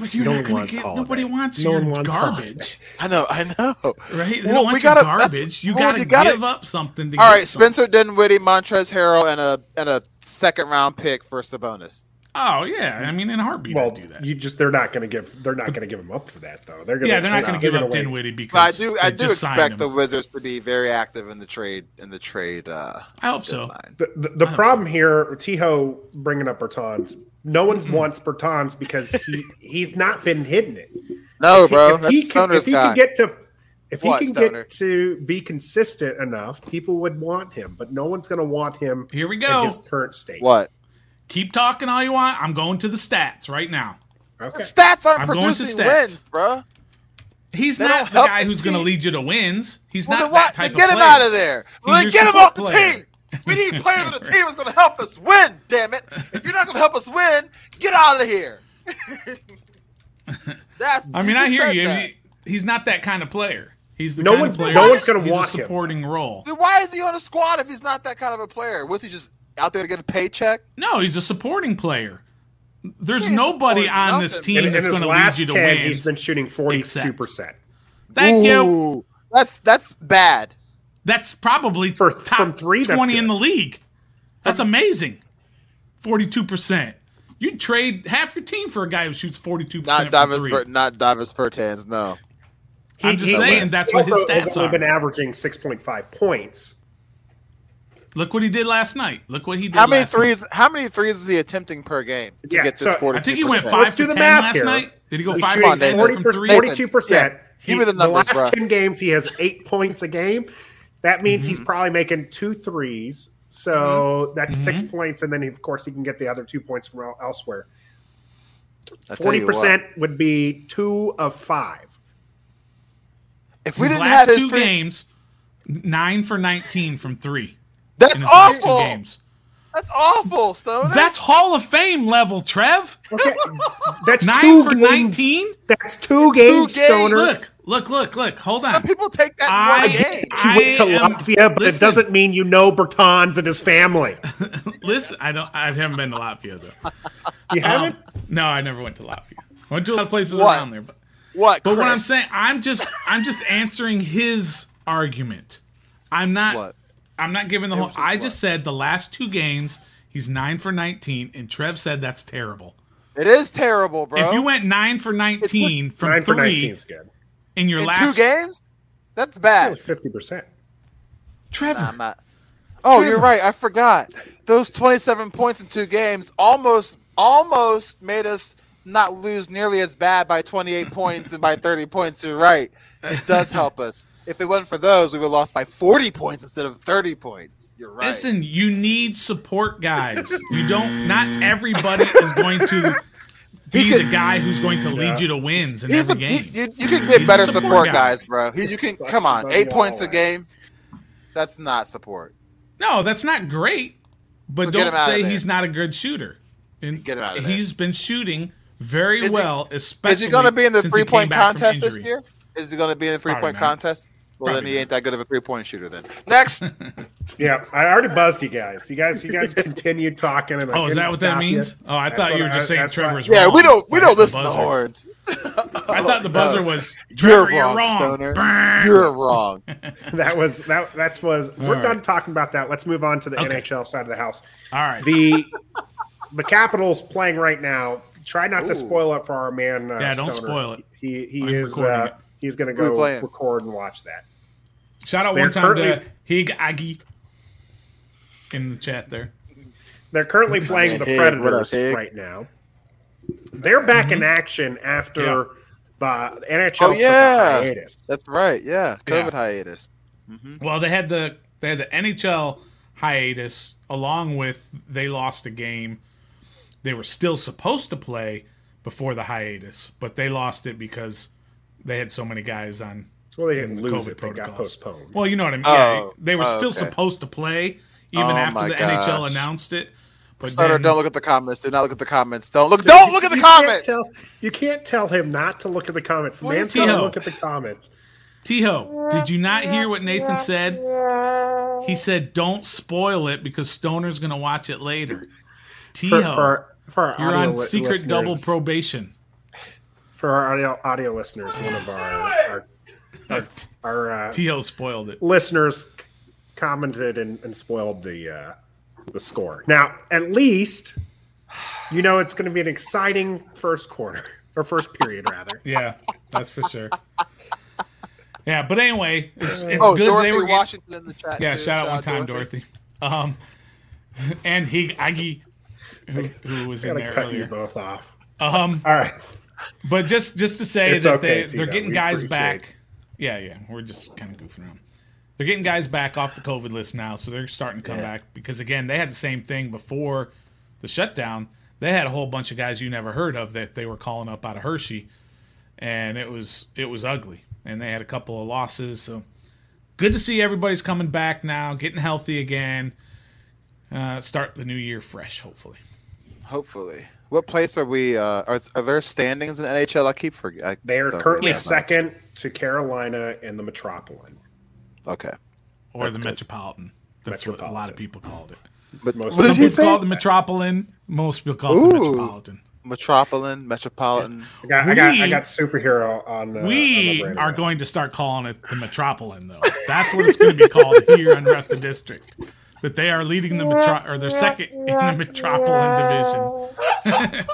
[0.00, 0.82] But you're no not going to get.
[0.82, 1.02] Holiday.
[1.02, 2.46] Nobody wants no your wants garbage.
[2.46, 2.74] Holiday.
[2.98, 3.26] I know.
[3.28, 3.94] I know.
[4.12, 4.42] Right?
[4.42, 5.62] They well, don't want we gotta, garbage.
[5.62, 7.16] You well, got to give up something.
[7.18, 12.02] All right, Spencer Dinwiddie, Montrezl Harrell, and a and a second round pick for Sabonis.
[12.32, 14.24] Oh yeah, I mean in a heartbeat, well, I'd do that.
[14.24, 16.38] You just they're not going to give they're not going to give him up for
[16.40, 16.84] that though.
[16.84, 19.10] They're gonna, yeah, they're not going to give up Dinwiddie because but I do I
[19.10, 22.68] do expect the Wizards to be very active in the trade in the trade.
[22.68, 23.72] Uh, I hope so.
[23.96, 24.92] The, the, the problem so.
[24.92, 27.16] here, Tiho bringing up Bertans.
[27.42, 30.90] No one wants Bertans because he he's not been hitting it.
[31.40, 33.34] No, if bro, he, if he, can, if he can get to
[33.90, 34.62] if what, he can Stoner?
[34.62, 38.76] get to be consistent enough, people would want him, but no one's going to want
[38.76, 39.08] him.
[39.10, 39.64] Here we go.
[39.64, 40.42] his current state.
[40.42, 40.70] What?
[41.28, 42.40] Keep talking all you want.
[42.42, 43.98] I'm going to the stats right now.
[44.40, 44.62] Okay.
[44.62, 45.86] Stats aren't I'm producing stats.
[45.86, 46.62] wins, bro.
[47.52, 49.80] He's they not the guy who's going to lead you to wins.
[49.90, 51.64] He's well, not that type then get him out of there.
[51.84, 52.94] Well, get him off the player.
[52.94, 53.04] team.
[53.46, 55.60] We need players on the team that's going to help us win.
[55.68, 56.04] Damn it!
[56.32, 58.60] If you're not going to help us win, get out of here.
[60.78, 61.08] that's.
[61.14, 61.88] I mean, I hear you.
[61.88, 63.76] He, he's not that kind of player.
[63.96, 64.74] He's the no kind one's, of player.
[64.74, 66.06] No one's going to want a supporting him.
[66.06, 66.42] role.
[66.46, 68.86] Then why is he on a squad if he's not that kind of a player?
[68.86, 70.62] Was he just out there to get a paycheck?
[70.76, 72.22] No, he's a supporting player.
[72.82, 74.28] There's nobody on nothing.
[74.28, 75.86] this team in, that's going to lead you to 10, win.
[75.86, 77.56] He's been shooting 42 percent.
[78.14, 79.04] Thank Ooh, you.
[79.30, 80.54] That's that's bad.
[81.10, 83.80] That's probably for top from three, twenty in the league.
[84.44, 85.20] That's from, amazing.
[85.98, 86.94] Forty-two percent.
[87.40, 90.12] You'd trade half your team for a guy who shoots forty-two percent.
[90.12, 91.88] Not Davis, per, not Davis Bertans.
[91.88, 92.16] No.
[92.98, 95.82] He, I'm just he, saying that's what his stats has only been averaging six point
[95.82, 96.76] five points.
[98.14, 99.22] Look what he did last night.
[99.26, 99.74] Look what he did.
[99.74, 100.42] How many threes?
[100.42, 100.50] Night.
[100.52, 103.18] How many threes is he attempting per game to yeah, get this so forty?
[103.18, 104.64] I think he went 5 Let's do the math last here.
[104.64, 104.92] night.
[105.10, 105.58] Did he go five?
[105.58, 107.34] Forty-two percent.
[107.64, 108.26] Give me the numbers.
[108.26, 108.58] The last bro.
[108.58, 110.46] ten games, he has eight points a game.
[111.02, 111.50] That means mm-hmm.
[111.50, 113.30] he's probably making two threes.
[113.48, 113.72] So
[114.28, 114.34] mm-hmm.
[114.36, 114.78] that's mm-hmm.
[114.78, 117.66] six points, and then of course he can get the other two points from elsewhere.
[119.16, 121.86] Forty percent would be two of five.
[123.64, 124.60] If we his didn't have his two three...
[124.60, 125.04] games,
[125.66, 127.56] nine for nineteen from three.
[127.98, 128.78] That's awful.
[128.78, 129.22] Games.
[129.74, 130.90] That's awful, Stone.
[130.94, 132.98] That's Hall of Fame level, Trev.
[133.12, 133.34] Okay.
[134.06, 135.46] That's nine two for nineteen.
[135.66, 136.86] That's two games, two games.
[136.86, 137.16] Stoner.
[137.16, 138.38] Look, look, look, look.
[138.40, 138.72] Hold on.
[138.74, 140.24] Some people take that I, one game.
[140.44, 143.60] You went to am, Latvia, but listen, it doesn't mean you know Bertans and his
[143.60, 144.16] family.
[144.82, 145.48] listen, I don't.
[145.54, 146.90] I haven't been to Latvia though.
[147.54, 147.96] You haven't?
[147.96, 149.38] Um, no, I never went to Latvia.
[149.70, 150.56] I went to a lot of places what?
[150.56, 150.96] around there, but
[151.32, 151.62] what?
[151.62, 151.78] But Chris?
[151.78, 155.60] what I'm saying, I'm just, I'm just answering his argument.
[156.10, 156.56] I'm not.
[156.56, 156.76] What?
[157.18, 157.92] I'm not giving the whole.
[157.96, 162.22] I just said the last two games he's nine for 19, and Trev said that's
[162.22, 162.74] terrible.
[163.16, 164.26] It is terrible, bro.
[164.26, 167.10] If you went nine for 19 from nine three, is good.
[167.56, 168.60] In your in last two games,
[169.14, 169.78] that's bad.
[169.78, 170.44] Fifty percent.
[171.50, 171.80] Trevor.
[171.80, 172.18] Nah, not...
[172.84, 173.10] Oh, Trevor.
[173.10, 173.42] you're right.
[173.42, 174.14] I forgot.
[174.46, 180.28] Those 27 points in two games almost almost made us not lose nearly as bad
[180.28, 182.22] by 28 points and by 30 points.
[182.22, 182.70] You're right.
[183.02, 186.12] It does help us if it wasn't for those, we would have lost by 40
[186.12, 187.74] points instead of 30 points.
[187.76, 188.06] You're right.
[188.06, 190.30] Listen, you need support guys.
[190.52, 192.94] You don't, not everybody is going to
[193.70, 195.18] be could, the guy who's going to lead yeah.
[195.18, 196.44] you to wins in every a, game.
[196.44, 197.92] He, you, you, can get he's better support, support guy.
[197.92, 198.50] guys, bro.
[198.52, 200.46] He, you can, that's come on, eight points a game.
[201.34, 202.34] That's not support.
[202.78, 203.96] No, that's not great.
[204.48, 206.38] But so don't say he's not a good shooter.
[206.82, 207.52] And get him out of there.
[207.52, 210.14] He's been shooting very is well, he, especially.
[210.14, 212.24] Is he going to be in the three point contest this year?
[212.56, 214.08] Is he going to be in the three point contest?
[214.40, 215.88] Well, then he ain't that good of a three point shooter.
[215.88, 216.62] Then next.
[217.38, 218.88] yeah, I already buzzed you guys.
[218.88, 220.60] You guys, you guys continued talking.
[220.60, 221.70] And oh, is that what that means?
[221.70, 221.86] You.
[221.88, 223.28] Oh, I that's thought you were just saying Trevor's.
[223.28, 223.38] Wrong.
[223.38, 225.06] Yeah, we don't we don't listen to horns.
[225.28, 228.34] I thought the buzzer was you're wrong, wrong, Stoner.
[228.84, 229.62] You're wrong.
[230.12, 230.92] that was that.
[230.94, 231.56] That was.
[231.58, 231.82] We're right.
[231.82, 232.70] done talking about that.
[232.70, 233.60] Let's move on to the okay.
[233.60, 234.42] NHL side of the house.
[234.72, 235.04] All right.
[235.04, 235.44] The
[236.32, 238.02] the Capitals playing right now.
[238.24, 238.68] Try not Ooh.
[238.68, 239.90] to spoil it for our man.
[239.90, 240.46] Uh, yeah, don't Stoner.
[240.46, 240.84] spoil it.
[240.98, 241.78] He he I'm is.
[241.78, 244.24] Uh, he's going to go record and watch that.
[245.04, 247.00] Shout out They're one time currently, to Hig Aggie
[248.52, 249.32] in the chat there.
[250.12, 252.46] They're currently playing the Predators right now.
[253.52, 254.14] They're back mm-hmm.
[254.14, 255.48] in action after
[256.00, 256.34] yeah.
[256.38, 257.60] the NHL oh, yeah.
[257.60, 258.02] hiatus.
[258.08, 258.62] That's right.
[258.62, 259.30] Yeah, COVID yeah.
[259.30, 259.88] hiatus.
[260.28, 260.64] Mm-hmm.
[260.64, 262.58] Well, they had the they had the NHL
[262.94, 266.00] hiatus along with they lost a game
[266.82, 268.46] they were still supposed to play
[268.82, 271.28] before the hiatus, but they lost it because
[271.84, 273.09] they had so many guys on.
[273.36, 274.34] Well, they didn't lose COVID it; protocols.
[274.34, 275.14] they got postponed.
[275.14, 275.66] Well, you know what I mean.
[275.66, 276.80] Oh, yeah, they were oh, still okay.
[276.80, 277.78] supposed to play
[278.12, 279.08] even oh, after the gosh.
[279.08, 279.90] NHL announced it.
[280.38, 281.60] But then, don't look at the comments.
[281.60, 282.48] Do not look at the comments.
[282.48, 282.82] Don't look.
[282.82, 283.86] Don't look at the you comments.
[283.86, 286.40] Can't tell, you can't tell him not to look at the comments.
[286.40, 287.90] The man's got to look at the comments.
[288.44, 290.76] Tiho, did you not hear what Nathan said?
[291.86, 295.28] He said, "Don't spoil it because Stoner's going to watch it later."
[295.92, 299.14] Tiho, for, for, for our you're on secret double probation
[300.20, 301.98] for our audio, audio listeners, one of our
[302.50, 302.66] our
[303.30, 303.46] our,
[303.84, 305.22] our uh, Tio spoiled it.
[305.22, 305.94] Listeners
[306.56, 308.52] commented and, and spoiled the uh,
[309.12, 309.64] the score.
[309.66, 310.96] Now, at least
[311.90, 314.24] you know it's going to be an exciting first quarter
[314.56, 315.60] or first period, rather.
[315.64, 315.94] yeah,
[316.30, 316.90] that's for sure.
[318.46, 320.06] Yeah, but anyway, it's, it's oh, good.
[320.06, 321.40] Dorothy they were Washington in the chat.
[321.40, 321.62] Yeah, too.
[321.62, 322.64] shout, out one time, Dorothy.
[323.00, 323.16] Dorothy.
[323.16, 323.36] Um,
[324.44, 325.42] and he Aggie,
[326.08, 327.40] who, who was in there cut earlier.
[327.40, 328.16] You both off.
[328.38, 329.14] Um, all right.
[329.90, 332.76] But just just to say it's that okay, they they're getting guys back.
[333.20, 334.80] Yeah, yeah, we're just kind of goofing around.
[335.36, 338.16] They're getting guys back off the COVID list now, so they're starting to come yeah.
[338.16, 340.32] back because again, they had the same thing before
[340.80, 341.48] the shutdown.
[341.80, 344.30] They had a whole bunch of guys you never heard of that they were calling
[344.30, 345.08] up out of Hershey,
[345.78, 347.44] and it was it was ugly.
[347.62, 349.22] And they had a couple of losses, so
[349.98, 352.94] good to see everybody's coming back now, getting healthy again.
[353.92, 355.76] Uh, start the new year fresh, hopefully.
[356.44, 357.06] Hopefully.
[357.28, 358.16] What place are we?
[358.16, 360.06] Uh, are, are there standings in NHL?
[360.06, 360.78] I keep forgetting.
[360.84, 364.38] They are currently second to Carolina and the Metropolitan.
[365.06, 365.32] Okay.
[365.92, 366.30] Or That's the good.
[366.30, 366.92] Metropolitan.
[367.24, 367.66] That's Metropolitan.
[367.66, 368.58] what a lot of people called it.
[369.04, 369.84] But most some people say?
[369.84, 370.92] call it the Metropolitan.
[371.06, 372.60] Most people call it the Metropolitan.
[372.82, 374.46] Metropolitan, Metropolitan.
[374.64, 376.56] I got, we, I got, I got superhero on.
[376.56, 379.60] Uh, we on are going to start calling it the Metropolitan, though.
[379.86, 382.34] That's what it's going to be called here in Ref the District
[382.82, 386.60] that they are leading the metro or they're second in the Metropolitan division.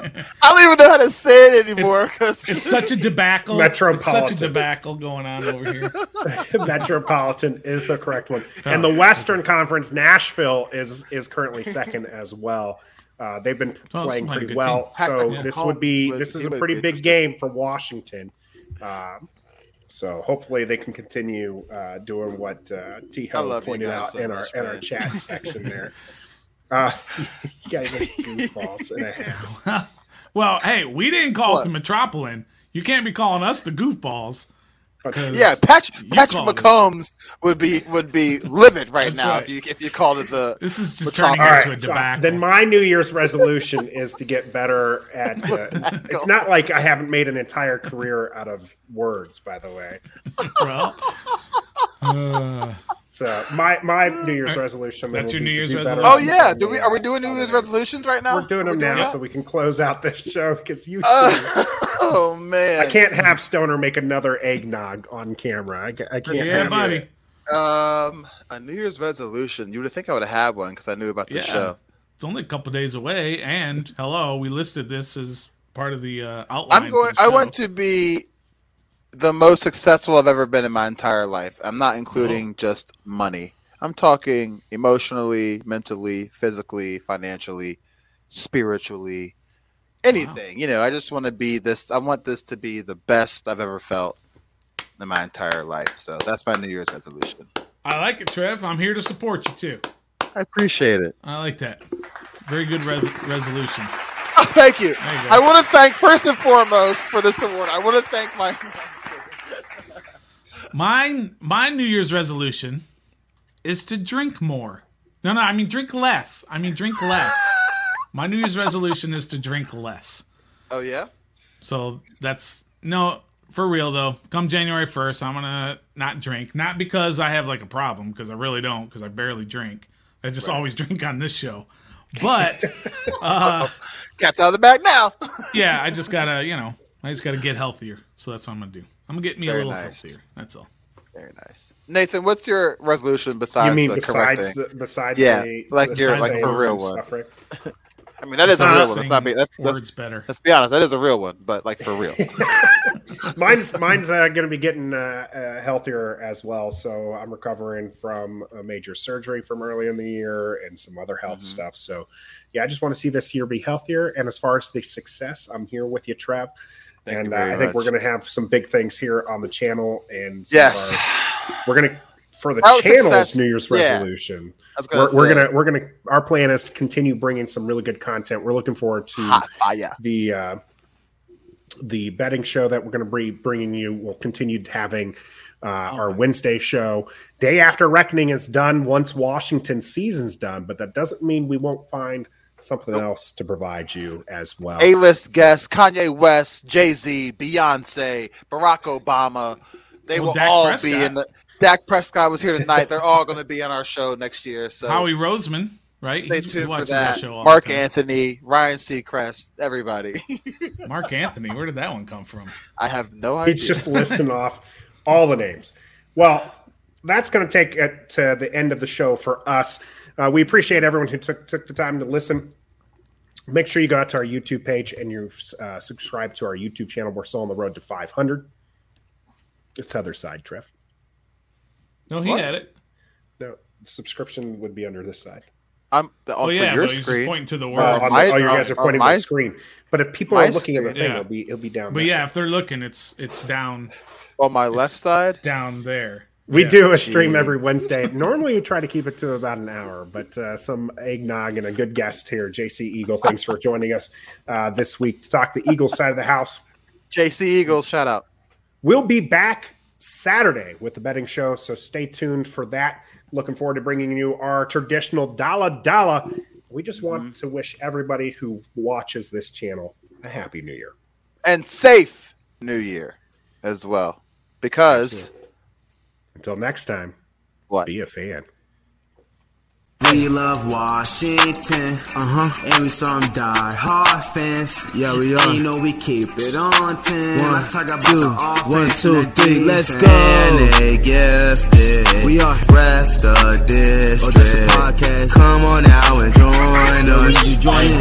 [0.43, 3.59] I don't even know how to say it anymore it's, it's such a debacle.
[3.59, 5.93] Metropolitan, it's such a debacle going on over here.
[6.67, 9.47] Metropolitan is the correct one, oh, and the Western okay.
[9.47, 12.81] Conference, Nashville is is currently second as well.
[13.19, 15.07] Uh, they've been playing pretty well, team.
[15.07, 15.43] so yeah.
[15.43, 18.31] this would be this is a pretty big game for Washington.
[18.81, 19.19] Uh,
[19.97, 24.29] so hopefully they can continue uh, doing what uh, T Ho pointed out so in
[24.29, 24.71] much, our man.
[24.71, 25.95] in our chat section there.
[26.71, 26.93] Uh,
[27.63, 30.07] you guys are goofballs and a half.
[30.35, 31.61] well, hey, we didn't call what?
[31.63, 32.45] it the Metropolitan.
[32.75, 34.49] You can't be calling us the goofballs.
[35.35, 39.43] Yeah, Patrick, Patrick McCombs would be would be livid right now right.
[39.43, 40.57] if you if you called it the.
[40.61, 42.23] This is just turning into right, a debacle.
[42.23, 45.37] Then my New Year's resolution is to get better at.
[45.57, 49.59] Uh, it's, it's, not like I haven't made an entire career out of words, by
[49.59, 49.99] the way.
[50.61, 50.97] well.
[52.03, 52.75] Uh,
[53.17, 55.11] so my my New Year's resolution.
[55.11, 56.05] That's your New Year's resolution.
[56.05, 58.35] Oh yeah, do we are we doing New Year's resolutions right now?
[58.35, 61.01] We're doing them now, so we can close out this show because you.
[61.03, 61.65] Uh,
[62.03, 62.26] oh man, I
[62.97, 65.87] can't have Stoner make another eggnog on camera.
[65.87, 66.37] I, I can't.
[66.37, 67.09] Yeah, buddy.
[67.53, 69.73] Um, a New Year's resolution.
[69.73, 71.43] You would think I would have had one because I knew about the yeah.
[71.43, 71.77] show.
[72.15, 76.23] It's only a couple days away, and hello, we listed this as part of the
[76.23, 76.85] uh, outline.
[76.85, 77.15] I'm going.
[77.19, 78.27] I want to be
[79.11, 81.61] the most successful I've ever been in my entire life.
[81.63, 82.55] I'm not including oh.
[82.57, 83.53] just money.
[83.81, 87.79] I'm talking emotionally, mentally, physically, financially,
[88.29, 89.35] spiritually,
[90.07, 90.57] anything.
[90.57, 90.61] Wow.
[90.61, 91.91] You know, I just want to be this.
[91.91, 94.19] I want this to be the best I've ever felt
[95.01, 95.99] in my entire life.
[95.99, 97.49] So that's my New Year's resolution.
[97.85, 98.65] I like it, Trev.
[98.65, 99.81] I'm here to support you too.
[100.35, 101.17] I appreciate it.
[101.25, 101.83] I like that.
[102.49, 103.85] Very good re- resolution.
[104.39, 104.89] Oh, thank you.
[104.89, 107.71] you I want to thank first and foremost for this award.
[107.71, 108.53] I want to thank my
[110.75, 112.83] Mine, my New Year's resolution
[113.65, 114.83] is to drink more.
[115.25, 116.45] No, no, I mean drink less.
[116.51, 117.35] I mean drink less.
[118.17, 120.25] My New Year's resolution is to drink less.
[120.71, 121.09] Oh yeah.
[121.61, 123.21] So that's no.
[123.51, 126.55] for real though, come January 1st, I'm gonna not drink.
[126.55, 129.91] Not because I have like a problem, because I really don't, because I barely drink.
[130.25, 130.57] I just right.
[130.57, 131.67] always drink on this show.
[132.23, 132.65] But
[133.21, 133.69] uh
[134.17, 135.13] cat's out of the bag now.
[135.53, 136.73] yeah, I just gotta, you know,
[137.03, 138.01] I just gotta get healthier.
[138.17, 138.85] So that's what I'm gonna do.
[139.11, 140.01] I'm gonna get me Very a little nice.
[140.01, 140.23] healthier.
[140.35, 140.69] That's all.
[141.13, 141.75] Very nice.
[141.87, 146.19] Nathan, what's your resolution besides you mean the besides the, besides yeah, the, like your
[146.19, 147.03] like for real one?
[147.11, 147.73] Right?
[148.21, 148.97] I mean, that is a real one.
[148.97, 149.35] Let's not be.
[149.35, 150.25] That's, words that's, better.
[150.27, 150.71] Let's be honest.
[150.71, 152.15] That is a real one, but like for real.
[153.37, 156.73] mine's mine's uh, going to be getting uh, uh, healthier as well.
[156.73, 161.17] So I'm recovering from a major surgery from early in the year and some other
[161.17, 161.47] health mm-hmm.
[161.47, 161.77] stuff.
[161.77, 162.09] So
[162.53, 164.09] yeah, I just want to see this year be healthier.
[164.11, 166.49] And as far as the success, I'm here with you, Trev.
[167.05, 169.43] Thank and you uh, I think we're going to have some big things here on
[169.43, 170.05] the channel.
[170.11, 172.01] And yes, our, we're going to
[172.41, 173.37] for the channel's success.
[173.37, 174.55] New Year's resolution.
[174.59, 177.83] Yeah Gonna we're, we're, gonna we're gonna our plan is to continue bringing some really
[177.83, 178.45] good content.
[178.45, 179.41] We're looking forward to
[180.01, 180.57] the uh,
[181.83, 183.93] the betting show that we're going to be bringing you.
[183.93, 185.15] We'll continue having
[185.63, 187.09] uh, oh, our Wednesday show.
[187.39, 191.89] Day after Reckoning is done once Washington season's done, but that doesn't mean we won't
[191.89, 192.29] find
[192.59, 193.03] something nope.
[193.03, 194.79] else to provide you as well.
[194.81, 199.59] A list guests: Kanye West, Jay Z, Beyonce, Barack Obama.
[200.07, 200.83] They well, will Dak all Prescott.
[200.83, 201.27] be in the.
[201.59, 202.89] Dak Prescott was here tonight.
[202.89, 204.71] They're all going to be on our show next year.
[204.71, 205.71] So Howie Roseman,
[206.01, 206.23] right?
[206.23, 207.21] Stay tuned for that.
[207.21, 210.15] that Marc Anthony, Ryan Seacrest, everybody.
[210.87, 212.51] Marc Anthony, where did that one come from?
[212.79, 213.55] I have no idea.
[213.55, 214.65] He's just listing off
[215.07, 215.73] all the names.
[216.15, 216.55] Well,
[217.05, 219.79] that's going to take it to the end of the show for us.
[220.19, 222.53] Uh, we appreciate everyone who took took the time to listen.
[223.49, 225.31] Make sure you go out to our YouTube page and you
[225.61, 227.13] uh, subscribe to our YouTube channel.
[227.13, 228.51] We're still on the road to 500.
[229.79, 230.69] It's other side, Trev.
[232.11, 232.41] No, he what?
[232.41, 232.77] had it.
[233.41, 235.43] No, subscription would be under this side.
[235.93, 237.27] I'm on oh, yeah, your screen.
[237.27, 238.03] pointing to the world.
[238.03, 239.55] Uh, my, oh, you guys are pointing to the screen.
[239.91, 241.11] But if people are looking screen, at the thing, yeah.
[241.13, 241.93] it'll be it'll be down.
[241.93, 242.25] But yeah, side.
[242.25, 243.91] if they're looking, it's it's down.
[244.39, 246.25] On my left side, down there.
[246.49, 246.69] We yeah.
[246.69, 247.39] do a stream Gee.
[247.39, 248.07] every Wednesday.
[248.13, 251.67] Normally, we try to keep it to about an hour, but uh, some eggnog and
[251.67, 253.19] a good guest here, JC Eagle.
[253.19, 254.11] Thanks for joining us
[254.47, 256.61] uh, this week to talk the Eagle side of the house.
[257.11, 258.27] JC Eagle, shout out.
[258.83, 259.75] We'll be back
[260.07, 261.55] Saturday with the betting show.
[261.55, 263.05] So stay tuned for that.
[263.33, 266.31] Looking forward to bringing you our traditional Dala Dala.
[266.69, 267.33] We just want mm-hmm.
[267.33, 270.93] to wish everybody who watches this channel a happy new year
[271.45, 273.17] and safe new year
[273.63, 274.23] as well.
[274.61, 275.33] Because
[276.35, 277.15] until next time,
[277.69, 277.87] what?
[277.87, 278.45] Be a fan.
[280.03, 284.95] We love Washington, uh huh, and we some die hard fans.
[284.95, 285.49] Yeah, we are.
[285.49, 287.41] And You know we keep it on ten.
[287.41, 290.07] One, let's talk about two, the one, two, three, let's go.
[290.07, 292.25] And they gifted.
[292.27, 294.37] We are ref the district.
[294.37, 295.31] Oh, podcast.
[295.31, 297.47] Come on now and join us.
[297.49, 298.01] You join